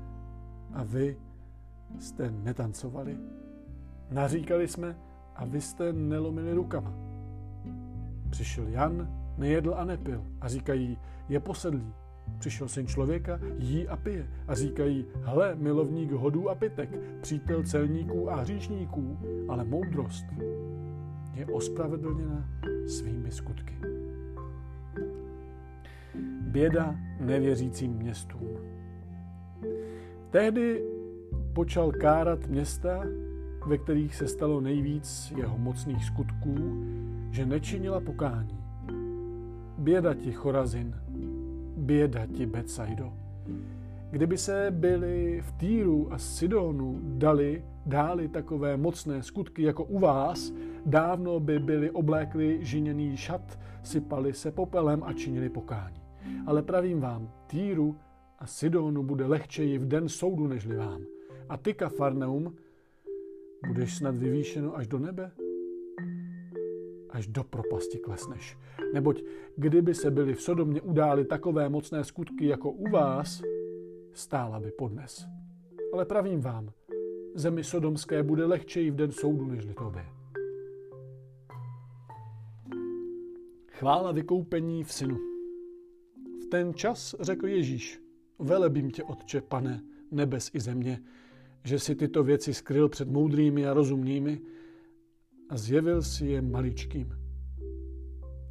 [0.72, 1.16] a vy
[1.98, 3.18] jste netancovali.
[4.10, 4.96] Naříkali jsme
[5.36, 6.94] a vy jste nelomili rukama.
[8.30, 10.98] Přišel Jan, nejedl a nepil a říkají,
[11.28, 11.92] je posedlý.
[12.38, 18.30] Přišel syn člověka, jí a pije a říkají, hle, milovník hodů a pitek, přítel celníků
[18.30, 19.18] a hříšníků,
[19.48, 20.24] ale moudrost
[21.34, 22.48] je ospravedlněna
[22.86, 23.74] svými skutky.
[26.40, 28.48] Běda nevěřícím městům.
[30.30, 30.84] Tehdy
[31.52, 33.04] počal kárat města,
[33.66, 36.84] ve kterých se stalo nejvíc jeho mocných skutků,
[37.30, 38.58] že nečinila pokání.
[39.78, 40.94] Běda ti, Chorazin,
[41.76, 43.12] běda ti, Betsaido.
[44.10, 50.52] Kdyby se byli v Týru a Sidonu dali, dáli takové mocné skutky jako u vás,
[50.86, 56.02] dávno by byli oblékli žiněný šat, sypali se popelem a činili pokání.
[56.46, 57.96] Ale pravím vám, Týru
[58.38, 61.00] a Sidonu bude lehčeji v den soudu nežli vám.
[61.48, 62.54] A ty, Kafarneum,
[63.66, 65.30] budeš snad vyvýšeno až do nebe?
[67.14, 68.58] Až do propasti klesneš.
[68.94, 69.22] Neboť
[69.56, 73.42] kdyby se byli v Sodomě událi takové mocné skutky jako u vás,
[74.12, 75.26] stála by podnes.
[75.92, 76.70] Ale pravím vám,
[77.34, 80.06] zemi sodomské bude lehčeji v den soudu nežli tobě.
[83.70, 85.18] Chvála vykoupení v synu.
[86.42, 88.02] V ten čas řekl Ježíš,
[88.38, 91.02] velebím tě, Otče, pane, nebes i země,
[91.64, 94.40] že si tyto věci skryl před moudrými a rozumnými
[95.50, 97.16] a zjevil si je maličkým.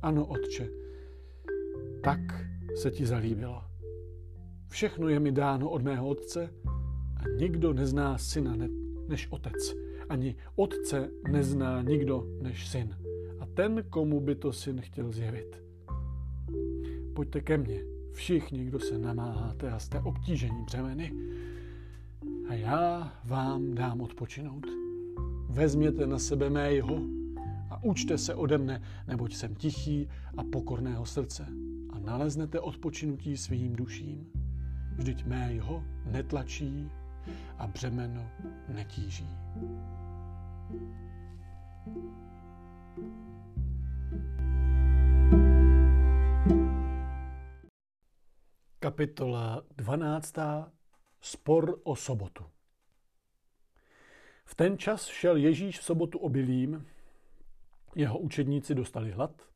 [0.01, 0.69] Ano, Otče,
[2.03, 2.19] tak
[2.75, 3.63] se ti zalíbilo.
[4.67, 6.49] Všechno je mi dáno od mého Otce
[7.17, 8.55] a nikdo nezná syna
[9.07, 9.73] než Otec.
[10.09, 12.97] Ani Otce nezná nikdo než syn.
[13.39, 15.63] A ten, komu by to syn chtěl zjevit.
[17.15, 21.13] Pojďte ke mně, všichni, kdo se namáháte a jste obtížení břemeny,
[22.49, 24.82] a já vám dám odpočinout.
[25.53, 27.01] Vezměte na sebe mého
[27.69, 31.47] a učte se ode mne, neboť jsem tichý a pokorného srdce
[31.93, 34.25] a naleznete odpočinutí svým duším.
[34.97, 36.89] Vždyť mého netlačí
[37.57, 38.29] a břemeno
[38.67, 39.29] netíží.
[48.79, 50.33] Kapitola 12.
[51.21, 52.43] Spor o sobotu.
[54.45, 56.85] V ten čas šel Ježíš v sobotu obilím,
[57.95, 59.49] jeho učedníci dostali hlad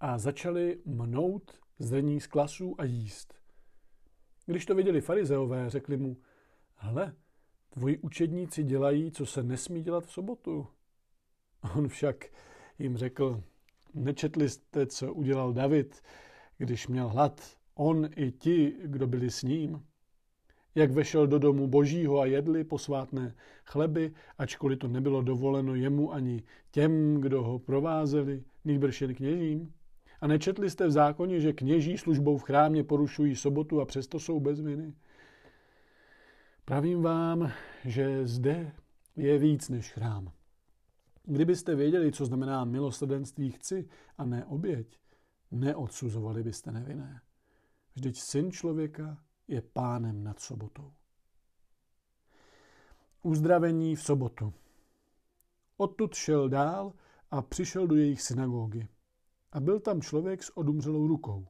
[0.00, 3.34] a začali mnout zrní z klasů a jíst.
[4.46, 6.16] Když to viděli farizeové, řekli mu,
[6.74, 7.14] hle,
[7.70, 10.66] tvoji učedníci dělají, co se nesmí dělat v sobotu.
[11.76, 12.24] On však
[12.78, 13.42] jim řekl,
[13.94, 16.02] nečetli jste, co udělal David,
[16.58, 19.86] když měl hlad, on i ti, kdo byli s ním.
[20.74, 26.42] Jak vešel do domu božího a jedli posvátné chleby, ačkoliv to nebylo dovoleno jemu ani
[26.70, 29.72] těm, kdo ho provázeli, nýbrž jen kněžím?
[30.20, 34.40] A nečetli jste v zákoně, že kněží službou v chrámě porušují sobotu a přesto jsou
[34.40, 34.94] bez viny?
[36.64, 37.52] Pravím vám,
[37.84, 38.72] že zde
[39.16, 40.32] je víc než chrám.
[41.24, 44.98] Kdybyste věděli, co znamená milosrdenství chci a ne oběť,
[45.50, 47.20] neodsuzovali byste nevinné.
[47.94, 49.18] Vždyť syn člověka
[49.48, 50.92] je pánem nad sobotou.
[53.22, 54.54] Uzdravení v sobotu.
[55.76, 56.92] Odtud šel dál
[57.30, 58.88] a přišel do jejich synagogy.
[59.52, 61.46] A byl tam člověk s odumřelou rukou.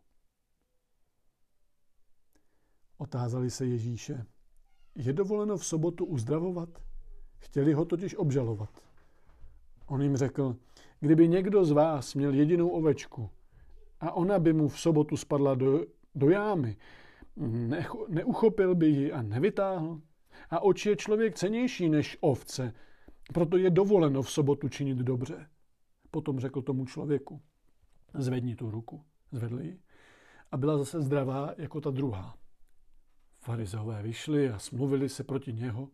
[2.98, 4.26] Otázali se Ježíše,
[4.94, 6.68] je dovoleno v sobotu uzdravovat?
[7.38, 8.70] Chtěli ho totiž obžalovat.
[9.86, 10.56] On jim řekl,
[11.00, 13.30] kdyby někdo z vás měl jedinou ovečku
[14.00, 16.76] a ona by mu v sobotu spadla do, do jámy,
[17.36, 20.00] ne, neuchopil by ji a nevytáhl?
[20.50, 22.72] A oči je člověk cenější než ovce,
[23.32, 25.46] proto je dovoleno v sobotu činit dobře.
[26.10, 27.42] Potom řekl tomu člověku,
[28.14, 29.04] zvedni tu ruku.
[29.32, 29.78] Zvedl ji
[30.54, 32.34] a byla zase zdravá jako ta druhá.
[33.40, 35.88] Farizeové vyšli a smluvili se proti, něho,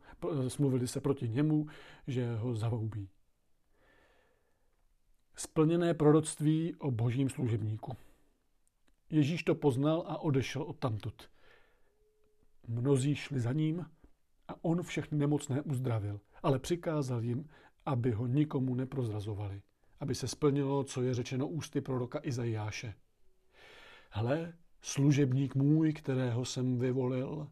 [0.48, 1.66] smluvili se proti němu,
[2.06, 3.08] že ho zavoubí.
[5.34, 7.96] Splněné proroctví o božím služebníku.
[9.10, 11.30] Ježíš to poznal a odešel od tamtud.
[12.68, 13.86] Mnozí šli za ním
[14.48, 17.48] a on všechny nemocné uzdravil, ale přikázal jim,
[17.86, 19.62] aby ho nikomu neprozrazovali,
[20.00, 22.94] aby se splnilo, co je řečeno ústy proroka Izajáše.
[24.10, 24.52] Hle,
[24.82, 27.48] služebník můj, kterého jsem vyvolil,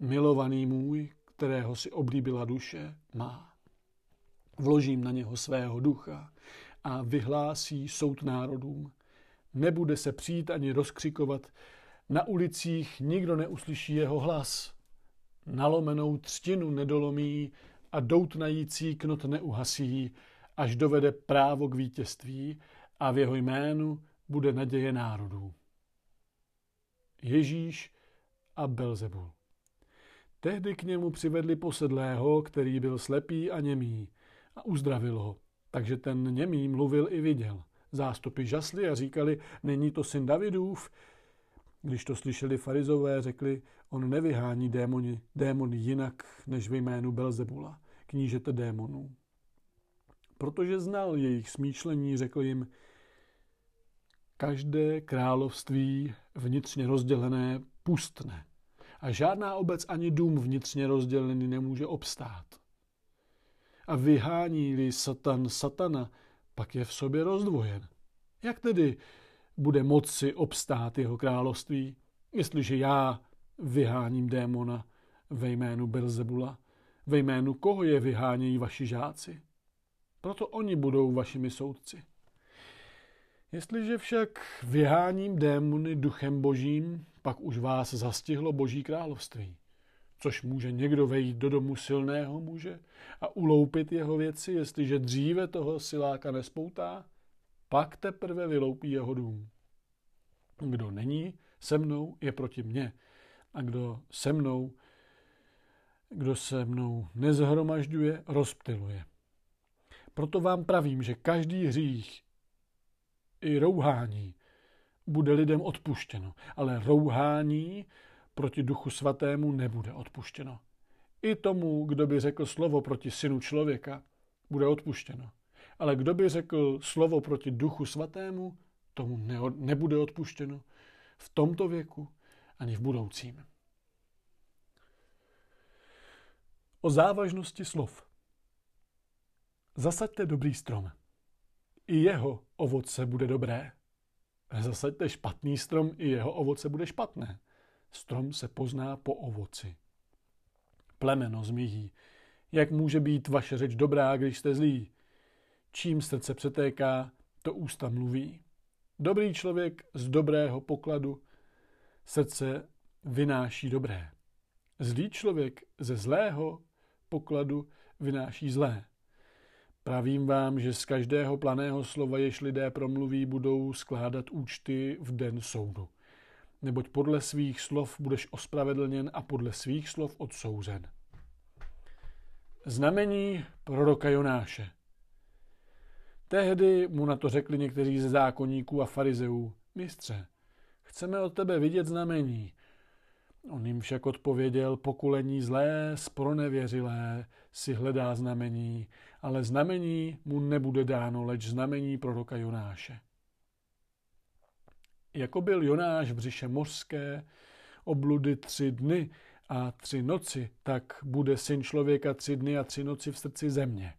[0.00, 3.52] milovaný můj, kterého si oblíbila duše, má.
[4.58, 6.32] Vložím na něho svého ducha
[6.84, 8.92] a vyhlásí soud národům.
[9.54, 11.46] Nebude se přijít ani rozkřikovat,
[12.08, 14.74] na ulicích nikdo neuslyší jeho hlas.
[15.46, 17.52] Nalomenou třtinu nedolomí
[17.92, 20.10] a doutnající knot neuhasí,
[20.56, 22.60] až dovede právo k vítězství
[23.00, 25.54] a v jeho jménu bude naděje národů.
[27.22, 27.92] Ježíš
[28.56, 29.30] a Belzebul.
[30.40, 34.08] Tehdy k němu přivedli posedlého, který byl slepý a němý,
[34.56, 35.36] a uzdravil ho.
[35.70, 37.62] Takže ten němý mluvil i viděl.
[37.92, 40.90] Zástupy žasli a říkali, není to syn Davidův.
[41.82, 48.52] Když to slyšeli farizové, řekli, on nevyhání démoni, démony jinak než ve jménu Belzebula, knížete
[48.52, 49.10] démonů.
[50.38, 52.68] Protože znal jejich smýšlení, řekl jim,
[54.36, 58.46] každé království vnitřně rozdělené pustne
[59.00, 62.46] a žádná obec ani dům vnitřně rozdělený nemůže obstát.
[63.86, 66.10] A vyhání-li satan satana,
[66.54, 67.88] pak je v sobě rozdvojen.
[68.42, 68.96] Jak tedy
[69.56, 71.96] bude moci obstát jeho království,
[72.32, 73.20] jestliže já
[73.58, 74.84] vyháním démona
[75.30, 76.58] ve jménu Belzebula,
[77.06, 79.42] ve jménu koho je vyhánějí vaši žáci?
[80.20, 82.02] Proto oni budou vašimi soudci.
[83.52, 89.56] Jestliže však vyháním démony duchem božím, pak už vás zastihlo boží království.
[90.22, 92.80] Což může někdo vejít do domu silného muže
[93.20, 97.04] a uloupit jeho věci, jestliže dříve toho siláka nespoutá,
[97.68, 99.48] pak teprve vyloupí jeho dům.
[100.58, 102.92] Kdo není se mnou, je proti mně.
[103.54, 104.72] A kdo se mnou,
[106.08, 109.04] kdo se mnou nezhromažďuje, rozptiluje.
[110.14, 112.22] Proto vám pravím, že každý hřích
[113.40, 114.34] i rouhání
[115.06, 117.86] bude lidem odpuštěno, ale rouhání
[118.34, 120.60] proti duchu svatému nebude odpuštěno.
[121.22, 124.02] I tomu, kdo by řekl slovo proti synu člověka,
[124.50, 125.30] bude odpuštěno.
[125.78, 128.58] Ale kdo by řekl slovo proti duchu svatému,
[128.94, 129.16] tomu
[129.56, 130.62] nebude odpuštěno
[131.16, 132.08] v tomto věku
[132.58, 133.44] ani v budoucím.
[136.80, 138.06] O závažnosti slov.
[139.76, 140.90] Zasaďte dobrý strom
[141.86, 143.72] i jeho ovoce bude dobré.
[144.60, 147.40] Zasaďte špatný strom, i jeho ovoce bude špatné.
[147.92, 149.76] Strom se pozná po ovoci.
[150.98, 151.92] Plemeno zmíhí.
[152.52, 154.90] Jak může být vaše řeč dobrá, když jste zlí?
[155.72, 157.12] Čím srdce přetéká,
[157.42, 158.40] to ústa mluví.
[158.98, 161.22] Dobrý člověk z dobrého pokladu
[162.06, 162.68] srdce
[163.04, 164.10] vynáší dobré.
[164.78, 166.62] Zlý člověk ze zlého
[167.08, 167.68] pokladu
[168.00, 168.84] vynáší zlé.
[169.84, 175.40] Pravím vám, že z každého planého slova, jež lidé promluví, budou skládat účty v den
[175.40, 175.88] soudu.
[176.62, 180.82] Neboť podle svých slov budeš ospravedlněn a podle svých slov odsouzen.
[182.66, 184.70] Znamení proroka Jonáše.
[186.28, 190.26] Tehdy mu na to řekli někteří ze zákonníků a farizeů, mistře,
[190.82, 192.52] chceme od tebe vidět znamení.
[193.50, 198.88] On jim však odpověděl, pokulení zlé, spronevěřilé si hledá znamení,
[199.22, 203.00] ale znamení mu nebude dáno, leč znamení proroka Jonáše.
[205.14, 207.26] Jako byl Jonáš v břiše mořské,
[207.84, 209.10] obludy tři dny
[209.48, 213.94] a tři noci, tak bude syn člověka tři dny a tři noci v srdci země.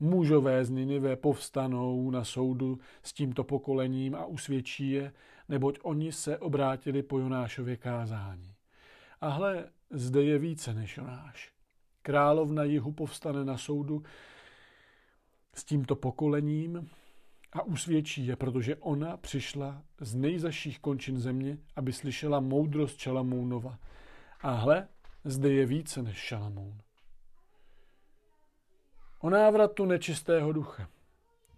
[0.00, 5.12] Mužové z Ninive povstanou na soudu s tímto pokolením a usvědčí je,
[5.48, 8.54] neboť oni se obrátili po Jonášově kázání.
[9.20, 11.52] A hle, zde je více než Jonáš.
[12.02, 14.02] Královna jihu povstane na soudu
[15.54, 16.90] s tímto pokolením
[17.52, 23.78] a usvědčí je, protože ona přišla z nejzaších končin země, aby slyšela moudrost Šalamounova.
[24.40, 24.88] A hle,
[25.24, 26.80] zde je více než Šalamoun.
[29.18, 30.88] O návratu nečistého ducha.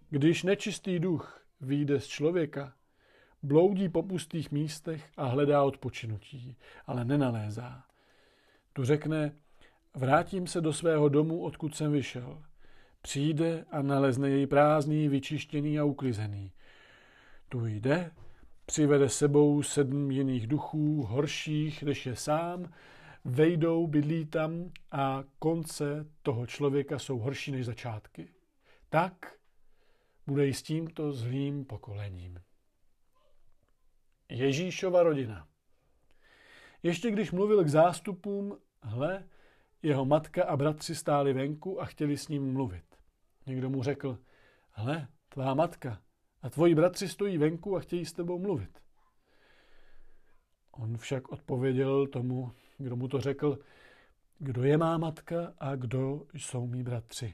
[0.09, 2.73] Když nečistý duch vyjde z člověka,
[3.43, 7.83] bloudí po pustých místech a hledá odpočinutí, ale nenalézá.
[8.73, 9.35] Tu řekne,
[9.95, 12.43] vrátím se do svého domu, odkud jsem vyšel.
[13.01, 16.51] Přijde a nalezne jej prázdný, vyčištěný a uklizený.
[17.49, 18.11] Tu jde,
[18.65, 22.73] přivede sebou sedm jiných duchů, horších než je sám,
[23.25, 28.27] vejdou, bydlí tam a konce toho člověka jsou horší než začátky.
[28.89, 29.35] Tak
[30.27, 32.41] bude i s tímto zlým pokolením.
[34.29, 35.47] Ježíšova rodina.
[36.83, 39.27] Ještě když mluvil k zástupům, hle,
[39.83, 42.88] jeho matka a bratři stáli venku a chtěli s ním mluvit.
[43.49, 44.19] Někdo mu řekl,
[44.71, 46.01] hle, tvá matka
[46.41, 48.79] a tvoji bratři stojí venku a chtějí s tebou mluvit.
[50.71, 53.59] On však odpověděl tomu, kdo mu to řekl,
[54.39, 57.33] kdo je má matka a kdo jsou mý bratři.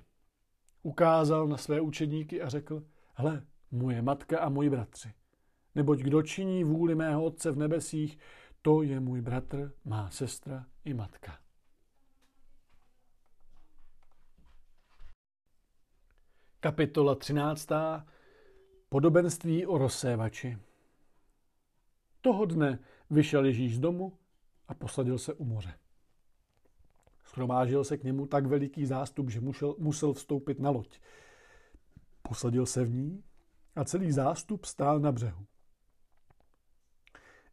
[0.83, 5.13] Ukázal na své učedníky a řekl, hle, moje matka a moji bratři.
[5.75, 8.17] Neboť kdo činí vůli mého Otce v nebesích,
[8.61, 11.44] to je můj bratr, má sestra i matka.
[16.65, 17.69] Kapitola 13.
[18.89, 20.57] Podobenství o rozsévači.
[22.21, 24.17] Toho dne vyšel Ježíš z domu
[24.67, 25.73] a posadil se u moře.
[27.23, 30.99] Schromážil se k němu tak veliký zástup, že musel, musel vstoupit na loď.
[32.21, 33.23] Posadil se v ní
[33.75, 35.45] a celý zástup stál na břehu.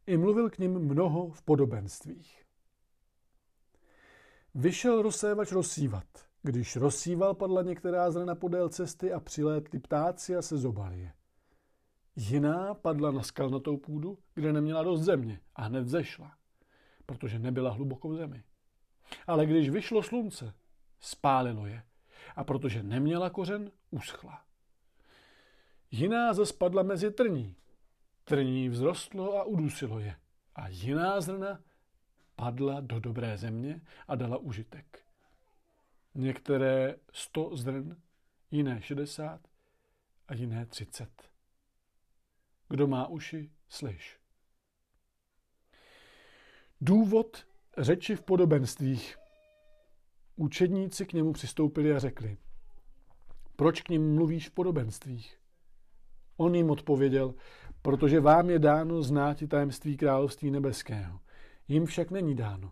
[0.05, 2.45] I mluvil k ním mnoho v podobenstvích.
[4.55, 6.32] Vyšel rozsévač rozsívat.
[6.43, 11.13] Když rozsíval, padla některá zrna podél cesty a přilétli ptáci a se zobali je.
[12.15, 16.37] Jiná padla na skalnatou půdu, kde neměla dost země a hned zešla
[17.05, 18.43] protože nebyla hluboko v zemi.
[19.27, 20.53] Ale když vyšlo slunce,
[20.99, 21.83] spálilo je
[22.35, 24.41] a protože neměla kořen, uschla.
[25.91, 27.55] Jiná zaspadla mezi trní.
[28.23, 30.15] Trní vzrostlo a udusilo je.
[30.55, 31.59] A jiná zrna
[32.35, 35.02] padla do dobré země a dala užitek.
[36.15, 37.95] Některé sto zrn,
[38.51, 39.41] jiné šedesát
[40.27, 41.29] a jiné třicet.
[42.69, 44.19] Kdo má uši, slyš.
[46.81, 47.47] Důvod
[47.77, 49.17] řeči v podobenstvích.
[50.35, 52.37] Učedníci k němu přistoupili a řekli,
[53.55, 55.39] proč k ním mluvíš v podobenstvích?
[56.37, 57.33] On jim odpověděl,
[57.81, 61.19] protože vám je dáno znát tajemství království nebeského.
[61.67, 62.71] Jim však není dáno.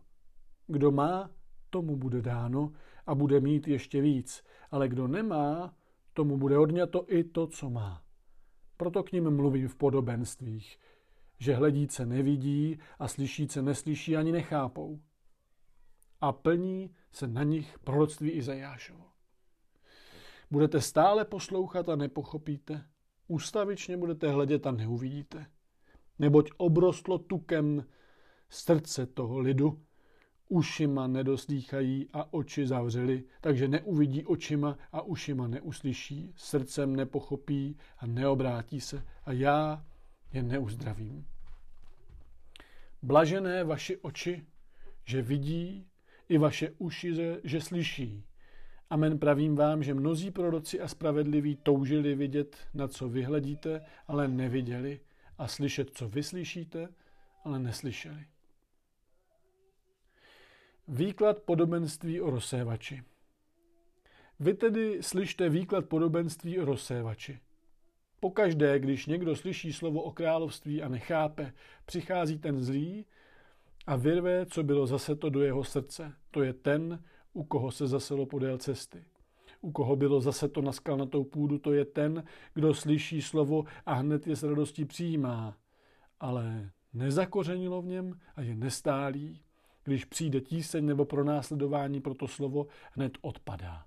[0.67, 1.29] Kdo má,
[1.69, 2.71] tomu bude dáno
[3.05, 5.75] a bude mít ještě víc, ale kdo nemá,
[6.13, 8.03] tomu bude odňato i to, co má.
[8.77, 10.79] Proto k ním mluvím v podobenstvích,
[11.39, 14.99] že hledíce nevidí a slyšíce neslyší ani nechápou.
[16.21, 19.05] A plní se na nich proroctví Izajášovo.
[20.51, 22.85] Budete stále poslouchat a nepochopíte,
[23.27, 25.45] ústavičně budete hledět a neuvidíte,
[26.19, 27.85] neboť obrostlo tukem
[28.49, 29.81] srdce toho lidu,
[30.51, 38.81] ušima nedoslýchají a oči zavřeli, takže neuvidí očima a ušima neuslyší, srdcem nepochopí a neobrátí
[38.81, 39.85] se a já
[40.33, 41.25] je neuzdravím.
[43.01, 44.45] Blažené vaši oči,
[45.05, 45.87] že vidí,
[46.29, 48.23] i vaše uši, že slyší.
[48.89, 54.99] Amen pravím vám, že mnozí proroci a spravedliví toužili vidět, na co vyhledíte, ale neviděli,
[55.37, 56.89] a slyšet, co vyslyšíte,
[57.43, 58.25] ale neslyšeli.
[60.93, 63.03] Výklad podobenství o rozsévači.
[64.39, 67.39] Vy tedy slyšte výklad podobenství o rozsévači.
[68.19, 71.53] Pokaždé, když někdo slyší slovo o království a nechápe,
[71.85, 73.05] přichází ten zlý
[73.87, 76.13] a vyrve, co bylo zaseto do jeho srdce.
[76.31, 79.05] To je ten, u koho se zaselo podél cesty.
[79.61, 82.23] U koho bylo zaseto na skalnatou půdu, to je ten,
[82.53, 85.57] kdo slyší slovo a hned je s radostí přijímá,
[86.19, 89.41] ale nezakořenilo v něm a je nestálý,
[89.91, 93.85] když přijde tíseň nebo pronásledování pro to slovo, hned odpadá.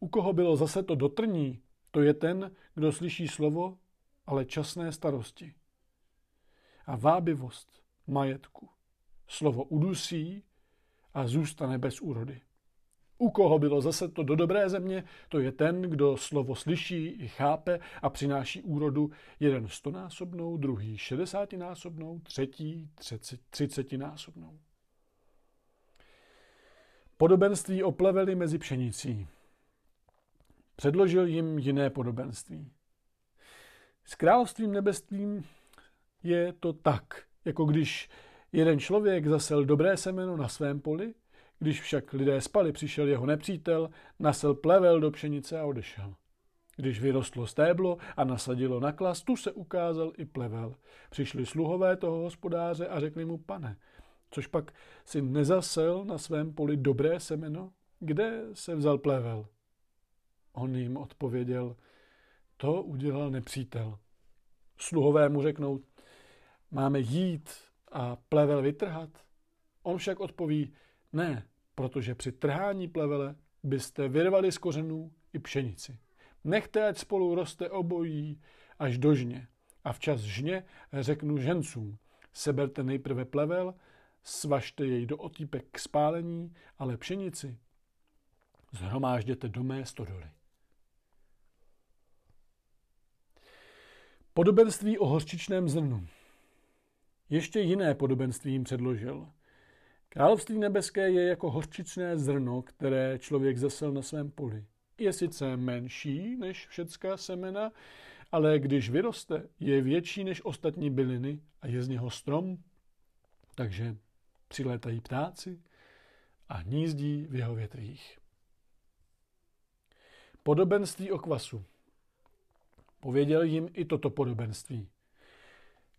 [0.00, 3.78] U koho bylo zase to dotrní, to je ten, kdo slyší slovo,
[4.26, 5.54] ale časné starosti.
[6.86, 8.68] A vábivost majetku.
[9.26, 10.44] Slovo udusí
[11.14, 12.40] a zůstane bez úrody.
[13.20, 17.28] U koho bylo zase to do dobré země, to je ten, kdo slovo slyší i
[17.28, 19.10] chápe a přináší úrodu
[19.40, 22.90] jeden stonásobnou, druhý šedesátinásobnou, třetí
[23.50, 24.58] třicetinásobnou.
[27.16, 29.26] Podobenství o pleveli mezi pšenicí.
[30.76, 32.72] Předložil jim jiné podobenství.
[34.04, 35.44] S královstvím nebestvím
[36.22, 38.10] je to tak, jako když
[38.52, 41.14] jeden člověk zasel dobré semeno na svém poli,
[41.60, 46.14] když však lidé spali, přišel jeho nepřítel, nasel plevel do pšenice a odešel.
[46.76, 50.74] Když vyrostlo stéblo a nasadilo na klas, tu se ukázal i plevel.
[51.10, 53.76] Přišli sluhové toho hospodáře a řekli mu, pane,
[54.30, 54.72] což pak
[55.04, 57.72] si nezasel na svém poli dobré semeno?
[57.98, 59.46] Kde se vzal plevel?
[60.52, 61.76] On jim odpověděl,
[62.56, 63.98] to udělal nepřítel.
[64.78, 65.80] Sluhové mu řeknou,
[66.70, 67.50] máme jít
[67.92, 69.10] a plevel vytrhat?
[69.82, 70.72] On však odpoví,
[71.12, 75.98] ne, protože při trhání plevele byste vyrvali z kořenů i pšenici.
[76.44, 78.40] Nechte, ať spolu roste obojí
[78.78, 79.48] až do žně.
[79.84, 81.98] A včas žně řeknu žencům,
[82.32, 83.74] seberte nejprve plevel,
[84.22, 87.58] svažte jej do otýpek k spálení, ale pšenici
[88.72, 90.30] zhromážděte do mé stodoly.
[94.34, 96.06] Podobenství o hořčičném zrnu.
[97.30, 99.28] Ještě jiné podobenství jim předložil.
[100.12, 104.64] Království nebeské je jako hořčičné zrno, které člověk zasel na svém poli.
[104.98, 107.72] Je sice menší než všecká semena,
[108.32, 112.58] ale když vyroste, je větší než ostatní byliny a je z něho strom,
[113.54, 113.96] takže
[114.48, 115.60] přilétají ptáci
[116.48, 118.18] a hnízdí v jeho větvích.
[120.42, 121.64] Podobenství o kvasu.
[123.00, 124.88] Pověděl jim i toto podobenství.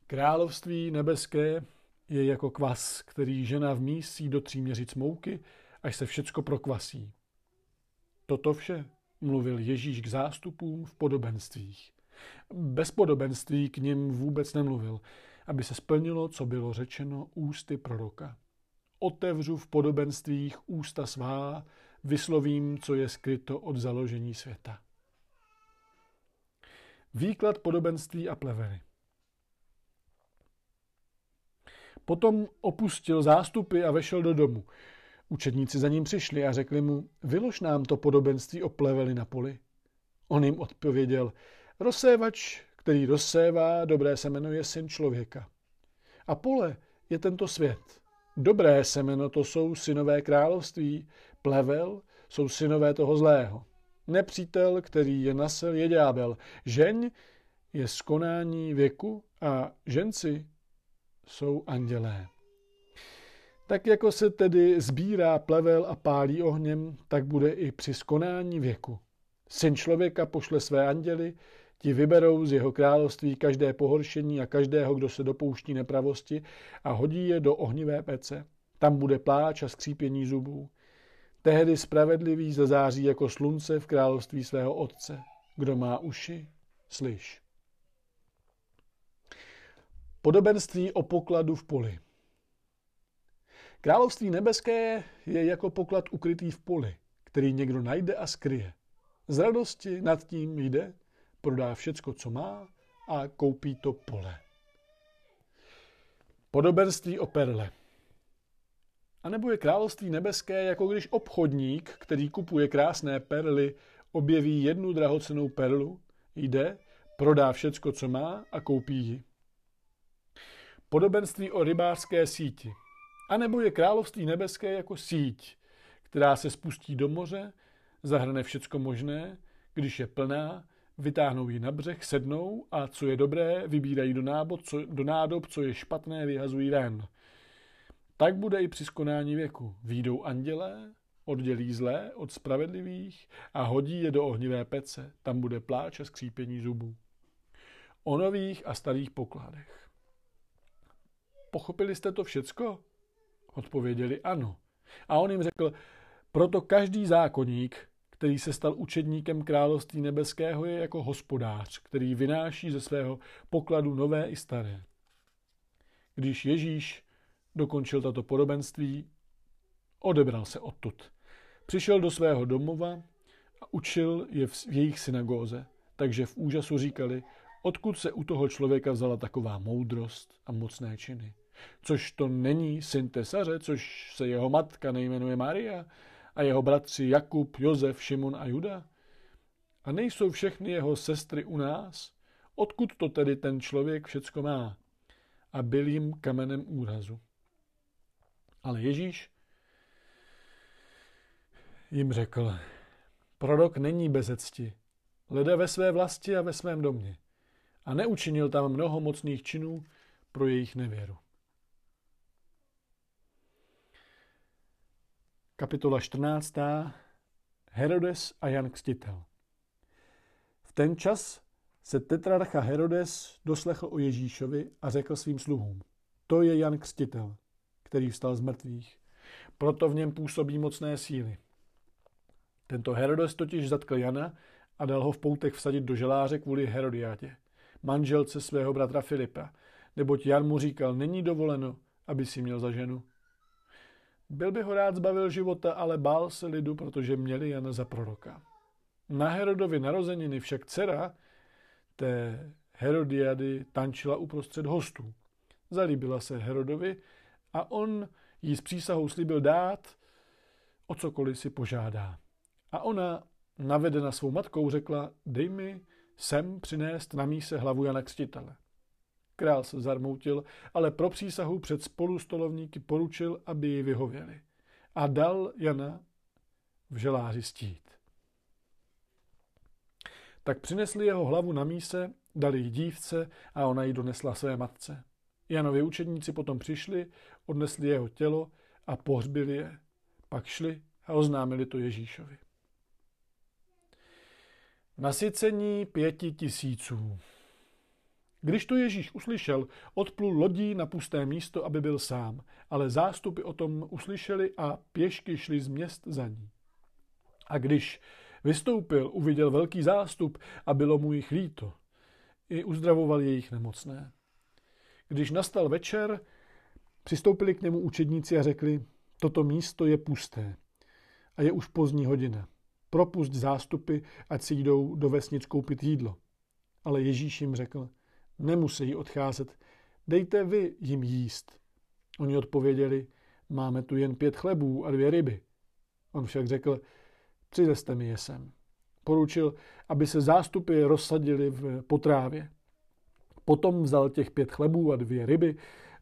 [0.07, 1.65] Království nebeské
[2.11, 5.39] je jako kvas, který žena vmísí do tří měřic mouky,
[5.83, 7.11] až se všecko prokvasí.
[8.25, 8.85] Toto vše
[9.21, 11.91] mluvil Ježíš k zástupům v podobenstvích.
[12.53, 14.99] Bez podobenství k ním vůbec nemluvil,
[15.47, 18.37] aby se splnilo, co bylo řečeno ústy proroka.
[18.99, 21.65] Otevřu v podobenstvích ústa svá,
[22.03, 24.79] vyslovím, co je skryto od založení světa.
[27.13, 28.81] Výklad podobenství a plevely.
[32.05, 34.63] Potom opustil zástupy a vešel do domu.
[35.29, 39.59] Učedníci za ním přišli a řekli mu, vylož nám to podobenství o pleveli na poli.
[40.27, 41.33] On jim odpověděl,
[41.79, 45.49] rozsévač, který rozsévá, dobré semeno je syn člověka.
[46.27, 46.77] A pole
[47.09, 47.79] je tento svět.
[48.37, 51.07] Dobré semeno to jsou synové království,
[51.41, 53.65] plevel jsou synové toho zlého.
[54.07, 56.37] Nepřítel, který je nasel, je ďábel.
[56.65, 57.11] Žeň
[57.73, 60.45] je skonání věku a ženci
[61.27, 62.27] jsou andělé.
[63.67, 68.99] Tak jako se tedy sbírá plevel a pálí ohněm, tak bude i při skonání věku.
[69.49, 71.33] Syn člověka pošle své anděly,
[71.77, 76.41] ti vyberou z jeho království každé pohoršení a každého, kdo se dopouští nepravosti
[76.83, 78.45] a hodí je do ohnivé pece.
[78.79, 80.69] Tam bude pláč a skřípění zubů.
[81.41, 85.19] Tehdy spravedlivý zazáří jako slunce v království svého otce.
[85.55, 86.47] Kdo má uši,
[86.89, 87.40] slyš.
[90.23, 91.99] Podobenství o pokladu v poli.
[93.81, 98.73] Království nebeské je jako poklad ukrytý v poli, který někdo najde a skryje.
[99.27, 100.93] Z radosti nad tím jde,
[101.41, 102.67] prodá všecko, co má
[103.07, 104.39] a koupí to pole.
[106.51, 107.71] Podobenství o perle.
[109.23, 113.75] A nebo je království nebeské, jako když obchodník, který kupuje krásné perly,
[114.11, 115.99] objeví jednu drahocenou perlu,
[116.35, 116.77] jde,
[117.17, 119.23] prodá všecko, co má a koupí ji.
[120.93, 122.73] Podobenství o rybářské síti.
[123.29, 125.57] A nebo je království nebeské jako síť,
[126.03, 127.53] která se spustí do moře,
[128.03, 129.37] zahrne všecko možné,
[129.73, 130.63] když je plná,
[130.97, 135.47] vytáhnou ji na břeh, sednou a co je dobré, vybírají do, nábob, co, do nádob,
[135.47, 137.03] co je špatné, vyhazují ven.
[138.17, 139.75] Tak bude i při skonání věku.
[139.83, 140.91] Výjdou andělé,
[141.25, 145.11] oddělí zlé od spravedlivých a hodí je do ohnivé pece.
[145.23, 146.95] Tam bude pláč a skřípění zubů.
[148.03, 149.80] O nových a starých pokladech.
[151.51, 152.79] Pochopili jste to všecko?
[153.53, 154.55] Odpověděli ano.
[155.07, 155.73] A on jim řekl,
[156.31, 162.81] proto každý zákonník, který se stal učedníkem království nebeského, je jako hospodář, který vynáší ze
[162.81, 163.19] svého
[163.49, 164.83] pokladu nové i staré.
[166.15, 167.03] Když Ježíš
[167.55, 169.09] dokončil tato podobenství,
[169.99, 171.11] odebral se odtud.
[171.65, 173.03] Přišel do svého domova
[173.61, 175.65] a učil je v jejich synagóze,
[175.95, 177.23] takže v úžasu říkali,
[177.61, 181.33] odkud se u toho člověka vzala taková moudrost a mocné činy.
[181.81, 185.85] Což to není syn tesaře, což se jeho matka nejmenuje Maria
[186.35, 188.83] a jeho bratři Jakub, Josef, Šimon a Juda?
[189.83, 192.13] A nejsou všechny jeho sestry u nás?
[192.55, 194.77] Odkud to tedy ten člověk všecko má?
[195.53, 197.19] A byl jim kamenem úrazu.
[198.63, 199.29] Ale Ježíš
[201.91, 202.55] jim řekl,
[203.37, 204.73] prorok není bez cti,
[205.29, 207.17] leda ve své vlasti a ve svém domě.
[207.85, 209.83] A neučinil tam mnoho mocných činů
[210.31, 211.17] pro jejich nevěru.
[215.61, 216.53] Kapitola 14.
[217.71, 219.23] Herodes a Jan Kstitel.
[220.63, 221.41] V ten čas
[221.83, 225.81] se tetrarcha Herodes doslechl o Ježíšovi a řekl svým sluhům,
[226.27, 227.35] to je Jan Kstitel,
[227.83, 228.97] který vstal z mrtvých.
[229.57, 231.37] Proto v něm působí mocné síly.
[232.67, 234.33] Tento Herodes totiž zatkl Jana
[234.79, 237.35] a dal ho v poutech vsadit do želáře kvůli Herodiátě,
[237.83, 239.53] manželce svého bratra Filipa,
[239.95, 241.77] neboť Jan mu říkal, není dovoleno,
[242.07, 243.03] aby si měl za ženu.
[244.31, 248.41] Byl by ho rád zbavil života, ale bál se lidu, protože měli Jana za proroka.
[249.09, 251.15] Na Herodovi narozeniny však dcera
[251.95, 252.39] té
[252.73, 255.13] Herodiady tančila uprostřed hostů.
[255.69, 256.97] Zalíbila se Herodovi
[257.53, 258.07] a on
[258.41, 259.95] jí s přísahou slíbil dát,
[260.87, 262.19] o cokoliv si požádá.
[262.71, 263.23] A ona,
[263.57, 265.81] navedena svou matkou, řekla, dej mi
[266.17, 268.55] sem přinést na míse hlavu Jana Křtitele.
[269.41, 270.43] Král se zarmoutil,
[270.73, 274.41] ale pro přísahu před spolustolovníky poručil, aby ji vyhověli.
[274.95, 275.99] A dal Jana
[276.91, 277.91] v želáři stít.
[280.43, 285.03] Tak přinesli jeho hlavu na míse, dali ji dívce a ona ji donesla své matce.
[285.49, 287.07] Janovi učedníci potom přišli,
[287.45, 288.51] odnesli jeho tělo
[288.87, 289.79] a pohřbili je.
[290.29, 292.37] Pak šli a oznámili to Ježíšovi.
[294.97, 297.19] Nasycení pěti tisíců.
[298.41, 303.53] Když to Ježíš uslyšel, odplul lodí na pusté místo, aby byl sám, ale zástupy o
[303.53, 306.49] tom uslyšeli a pěšky šli z měst za ní.
[307.47, 308.01] A když
[308.43, 311.73] vystoupil, uviděl velký zástup a bylo mu jich líto.
[312.49, 314.11] I uzdravoval jejich nemocné.
[315.07, 316.19] Když nastal večer,
[317.03, 318.85] přistoupili k němu učedníci a řekli,
[319.19, 320.55] toto místo je pusté
[321.37, 322.47] a je už pozdní hodina.
[322.89, 323.97] Propust zástupy,
[324.29, 326.15] ať si jdou do vesnic koupit jídlo.
[326.83, 327.89] Ale Ježíš jim řekl,
[328.41, 329.55] nemusí odcházet,
[330.07, 331.59] dejte vy jim jíst.
[332.19, 333.07] Oni odpověděli,
[333.49, 335.41] máme tu jen pět chlebů a dvě ryby.
[336.11, 336.81] On však řekl,
[337.49, 338.51] přiveste mi je sem.
[339.03, 339.53] Poručil,
[339.89, 342.49] aby se zástupy rozsadili v potrávě.
[343.45, 345.55] Potom vzal těch pět chlebů a dvě ryby,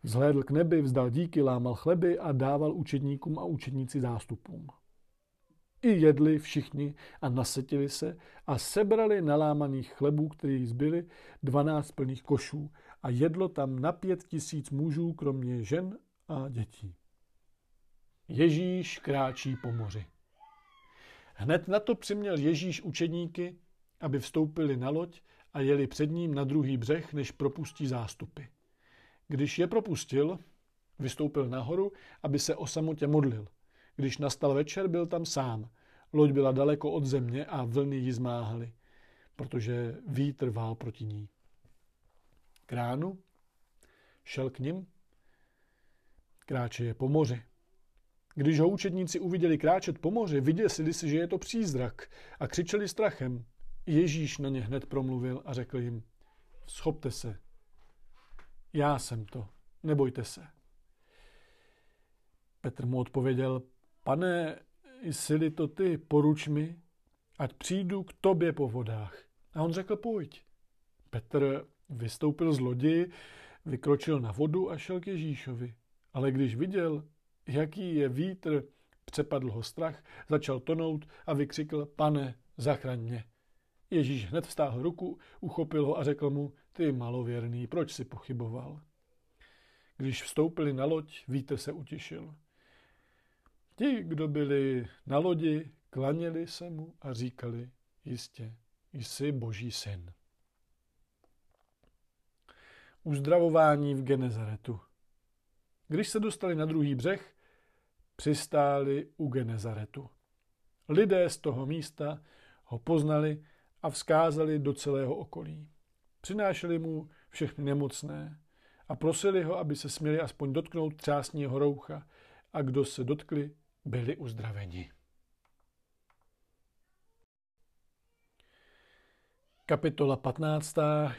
[0.03, 4.67] vzhlédl k nebi, vzdal díky, lámal chleby a dával učedníkům a učedníci zástupům.
[5.81, 11.06] I jedli všichni a nasetili se a sebrali nalámaných chlebů, který zbyly,
[11.43, 12.72] dvanáct plných košů
[13.03, 15.97] a jedlo tam na pět tisíc mužů, kromě žen
[16.27, 16.95] a dětí.
[18.27, 20.06] Ježíš kráčí po moři.
[21.34, 23.56] Hned na to přiměl Ježíš učedníky,
[23.99, 25.22] aby vstoupili na loď
[25.53, 28.43] a jeli před ním na druhý břeh, než propustí zástupy.
[29.27, 30.39] Když je propustil,
[30.99, 31.91] vystoupil nahoru,
[32.23, 33.47] aby se o samotě modlil–
[33.99, 35.69] když nastal večer, byl tam sám.
[36.13, 38.73] Loď byla daleko od země a vlny ji zmáhaly,
[39.35, 41.30] protože vítr vál proti ní.
[42.65, 43.19] Kránu
[44.23, 44.88] šel k ním,
[46.45, 47.43] kráčeje po moři.
[48.35, 52.88] Když ho učedníci uviděli kráčet po moři, vyděsili si, že je to přízrak a křičeli
[52.88, 53.45] strachem.
[53.85, 56.03] Ježíš na ně hned promluvil a řekl jim,
[56.67, 57.39] schopte se,
[58.73, 59.47] já jsem to,
[59.84, 60.47] nebojte se.
[62.61, 63.61] Petr mu odpověděl,
[64.03, 64.59] Pane,
[65.03, 66.80] jsi to ty, poruč mi,
[67.39, 69.23] ať přijdu k tobě po vodách.
[69.53, 70.43] A on řekl, pojď.
[71.09, 73.11] Petr vystoupil z lodi,
[73.65, 75.76] vykročil na vodu a šel k Ježíšovi.
[76.13, 77.03] Ale když viděl,
[77.47, 78.63] jaký je vítr,
[79.05, 83.23] přepadl ho strach, začal tonout a vykřikl, pane, zachraň mě.
[83.89, 88.81] Ježíš hned vstáhl ruku, uchopil ho a řekl mu, ty malověrný, proč si pochyboval?
[89.97, 92.35] Když vstoupili na loď, vítr se utišil.
[93.80, 97.69] Ti, kdo byli na lodi, klaněli se mu a říkali,
[98.06, 98.56] jistě,
[98.93, 100.14] jsi boží syn.
[103.03, 104.80] Uzdravování v Genezaretu.
[105.88, 107.35] Když se dostali na druhý břeh,
[108.15, 110.10] přistáli u Genezaretu.
[110.89, 112.22] Lidé z toho místa
[112.64, 113.43] ho poznali
[113.81, 115.68] a vzkázali do celého okolí.
[116.22, 118.39] Přinášeli mu všechny nemocné
[118.88, 122.07] a prosili ho, aby se směli aspoň dotknout třásního roucha
[122.53, 123.51] a kdo se dotkli,
[123.89, 124.91] byli uzdraveni.
[129.65, 130.75] Kapitola 15.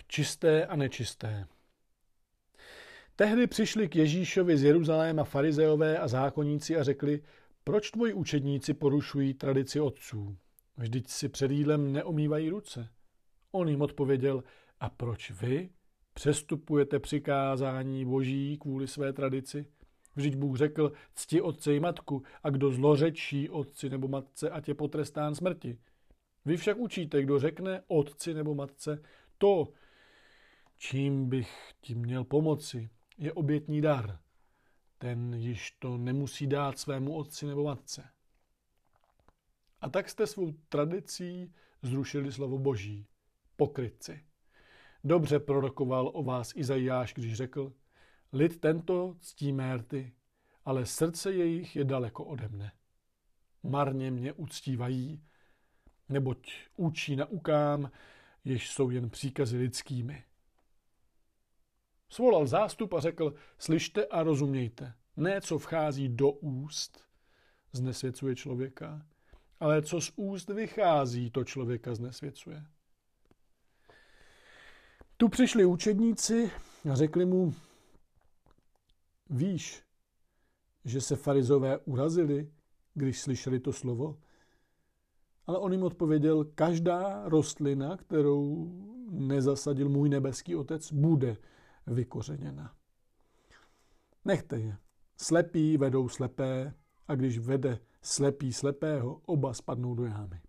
[0.06, 1.46] Čisté a nečisté.
[3.16, 7.22] Tehdy přišli k Ježíšovi z Jeruzaléma farizeové a zákonníci a řekli,
[7.64, 10.36] proč tvoji učedníci porušují tradici otců?
[10.76, 12.88] Vždyť si před jídlem neomývají ruce.
[13.52, 14.44] On jim odpověděl,
[14.80, 15.70] a proč vy
[16.14, 19.66] přestupujete přikázání boží kvůli své tradici?
[20.16, 24.74] Vždyť Bůh řekl, cti otce i matku, a kdo zlořečí otci nebo matce, ať je
[24.74, 25.78] potrestán smrti.
[26.44, 29.02] Vy však učíte, kdo řekne otci nebo matce,
[29.38, 29.72] to,
[30.78, 34.18] čím bych ti měl pomoci, je obětní dar.
[34.98, 38.08] Ten již to nemusí dát svému otci nebo matce.
[39.80, 43.06] A tak jste svou tradicí zrušili slovo boží,
[43.56, 44.24] pokrytci.
[45.04, 47.72] Dobře prorokoval o vás Izajáš, když řekl,
[48.32, 50.12] lid tento ctí mérty,
[50.64, 52.72] ale srdce jejich je daleko ode mne.
[53.62, 55.24] Marně mě uctívají,
[56.08, 57.90] neboť učí naukám,
[58.44, 60.24] jež jsou jen příkazy lidskými.
[62.08, 67.04] Svolal zástup a řekl, slyšte a rozumějte, ne co vchází do úst,
[67.72, 69.06] znesvěcuje člověka,
[69.60, 72.64] ale co z úst vychází, to člověka znesvěcuje.
[75.16, 76.50] Tu přišli učedníci
[76.92, 77.54] a řekli mu,
[79.30, 79.82] víš,
[80.84, 82.52] že se farizové urazili,
[82.94, 84.18] když slyšeli to slovo?
[85.46, 88.70] Ale on jim odpověděl, každá rostlina, kterou
[89.10, 91.36] nezasadil můj nebeský otec, bude
[91.86, 92.74] vykořeněna.
[94.24, 94.76] Nechte je.
[95.16, 96.74] Slepí vedou slepé
[97.08, 100.40] a když vede slepý slepého, oba spadnou do jámy.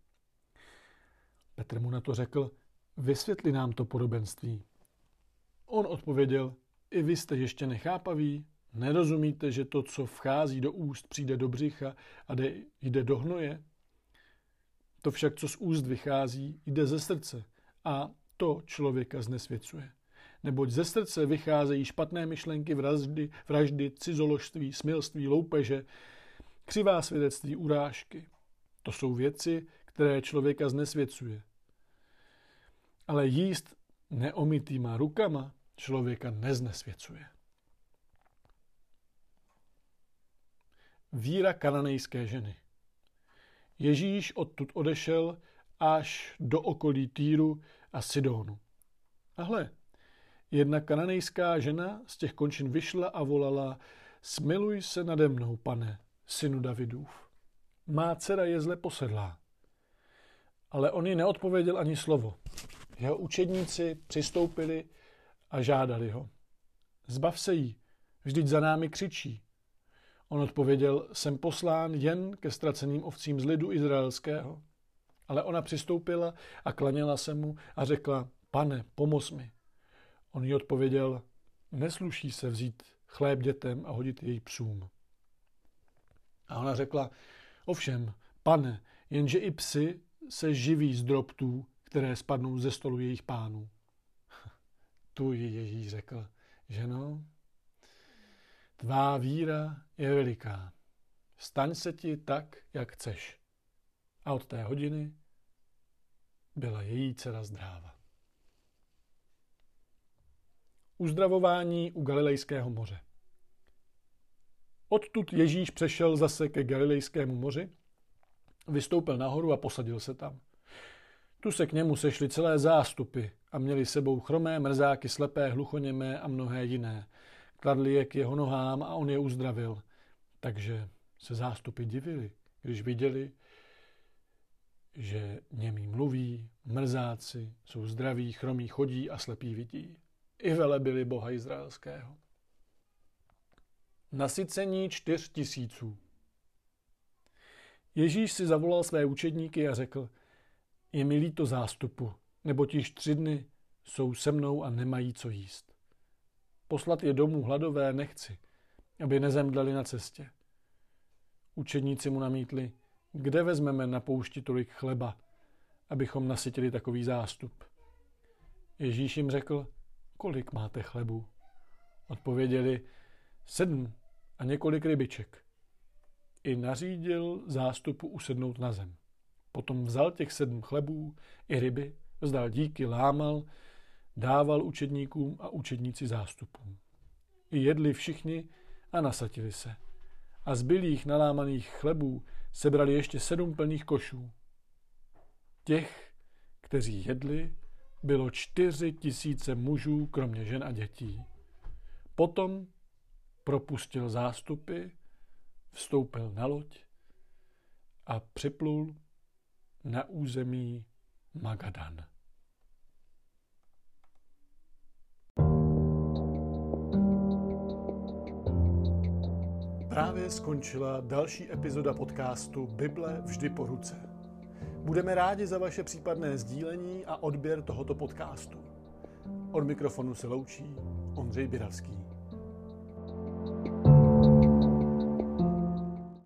[1.56, 2.52] Petr mu na to řekl,
[2.98, 4.64] vysvětli nám to podobenství.
[5.66, 6.56] On odpověděl,
[6.92, 11.96] i vy jste ještě nechápaví, nerozumíte, že to, co vchází do úst, přijde do břicha
[12.28, 12.36] a
[12.82, 13.64] jde, do hnoje?
[15.02, 17.44] To však, co z úst vychází, jde ze srdce
[17.86, 19.92] a to člověka znesvěcuje.
[20.44, 25.86] Neboť ze srdce vycházejí špatné myšlenky, vraždy, vraždy cizoložství, smilství, loupeže,
[26.66, 28.30] křivá svědectví, urážky.
[28.84, 31.42] To jsou věci, které člověka znesvěcuje.
[33.08, 33.76] Ale jíst
[34.10, 37.26] neomytýma rukama člověka neznesvěcuje.
[41.14, 42.56] Víra kananejské ženy.
[43.80, 45.38] Ježíš odtud odešel
[45.80, 47.62] až do okolí Týru
[47.94, 48.60] a Sidonu.
[49.38, 49.70] A hle,
[50.52, 53.80] jedna kananejská žena z těch končin vyšla a volala
[54.22, 57.30] Smiluj se nade mnou, pane, synu Davidův.
[57.88, 59.40] Má dcera je zle posedlá.
[60.72, 62.40] Ale on jí neodpověděl ani slovo.
[62.98, 64.90] Jeho učedníci přistoupili
[65.50, 66.30] a žádali ho.
[67.08, 67.78] Zbav se jí,
[68.24, 69.44] vždyť za námi křičí.
[70.32, 74.62] On odpověděl, jsem poslán jen ke ztraceným ovcím z lidu izraelského.
[75.28, 76.34] Ale ona přistoupila
[76.66, 79.52] a klaněla se mu a řekla, pane, pomoz mi.
[80.32, 81.22] On jí odpověděl,
[81.72, 84.90] nesluší se vzít chléb dětem a hodit jej psům.
[86.48, 87.12] A ona řekla,
[87.66, 88.14] ovšem,
[88.44, 90.00] pane, jenže i psy
[90.30, 93.70] se živí z drobtů, které spadnou ze stolu jejich pánů.
[95.14, 96.28] Tu ji Ježíš řekl,
[96.70, 97.26] ženo,
[98.82, 100.74] tvá víra je veliká.
[101.38, 103.40] Staň se ti tak, jak chceš.
[104.26, 105.14] A od té hodiny
[106.56, 107.96] byla její dcera zdráva.
[110.98, 113.00] Uzdravování u Galilejského moře.
[114.90, 117.70] Odtud Ježíš přešel zase ke Galilejskému moři,
[118.68, 120.40] vystoupil nahoru a posadil se tam.
[121.40, 126.28] Tu se k němu sešly celé zástupy a měli sebou chromé, mrzáky, slepé, hluchoněmé a
[126.28, 127.08] mnohé jiné.
[127.62, 129.82] Kladli je k jeho nohám a on je uzdravil.
[130.40, 132.32] Takže se zástupy divili,
[132.62, 133.32] když viděli,
[134.96, 139.98] že němí mluví, mrzáci jsou zdraví, chromí chodí a slepí vidí.
[140.44, 142.18] I byli Boha Izraelského.
[144.12, 145.98] Nasycení čtyř tisíců.
[147.96, 150.10] Ježíš si zavolal své učedníky a řekl,
[150.92, 152.14] je mi líto zástupu,
[152.44, 153.46] nebo již tři dny
[153.84, 155.71] jsou se mnou a nemají co jíst.
[156.72, 158.38] Poslat je domů hladové nechci,
[159.04, 160.30] aby nezemdleli na cestě.
[161.56, 162.72] Učedníci mu namítli,
[163.12, 165.18] kde vezmeme na poušti tolik chleba,
[165.90, 167.64] abychom nasytili takový zástup.
[168.80, 169.68] Ježíš jim řekl,
[170.18, 171.26] kolik máte chlebu?
[172.08, 172.82] Odpověděli,
[173.46, 173.94] sedm
[174.40, 175.44] a několik rybiček.
[176.44, 178.96] I nařídil zástupu usednout na zem.
[179.52, 181.16] Potom vzal těch sedm chlebů
[181.50, 183.44] i ryby, vzdal díky, lámal,
[184.22, 186.78] dával učedníkům a učedníci zástupům.
[187.52, 188.50] I jedli všichni
[188.92, 189.76] a nasatili se.
[190.46, 192.24] A z bylých nalámaných chlebů
[192.54, 194.32] sebrali ještě sedm plných košů.
[195.64, 196.14] Těch,
[196.62, 197.56] kteří jedli,
[198.04, 201.24] bylo čtyři tisíce mužů, kromě žen a dětí.
[202.16, 202.68] Potom
[203.44, 204.84] propustil zástupy,
[205.72, 206.84] vstoupil na loď
[208.06, 208.96] a připlul
[209.84, 210.86] na území
[211.34, 212.06] Magadan.
[219.92, 223.96] Právě skončila další epizoda podcastu Bible vždy po ruce.
[224.78, 228.58] Budeme rádi za vaše případné sdílení a odběr tohoto podcastu.
[229.52, 230.76] Od mikrofonu se loučí
[231.16, 232.00] Ondřej Biravský.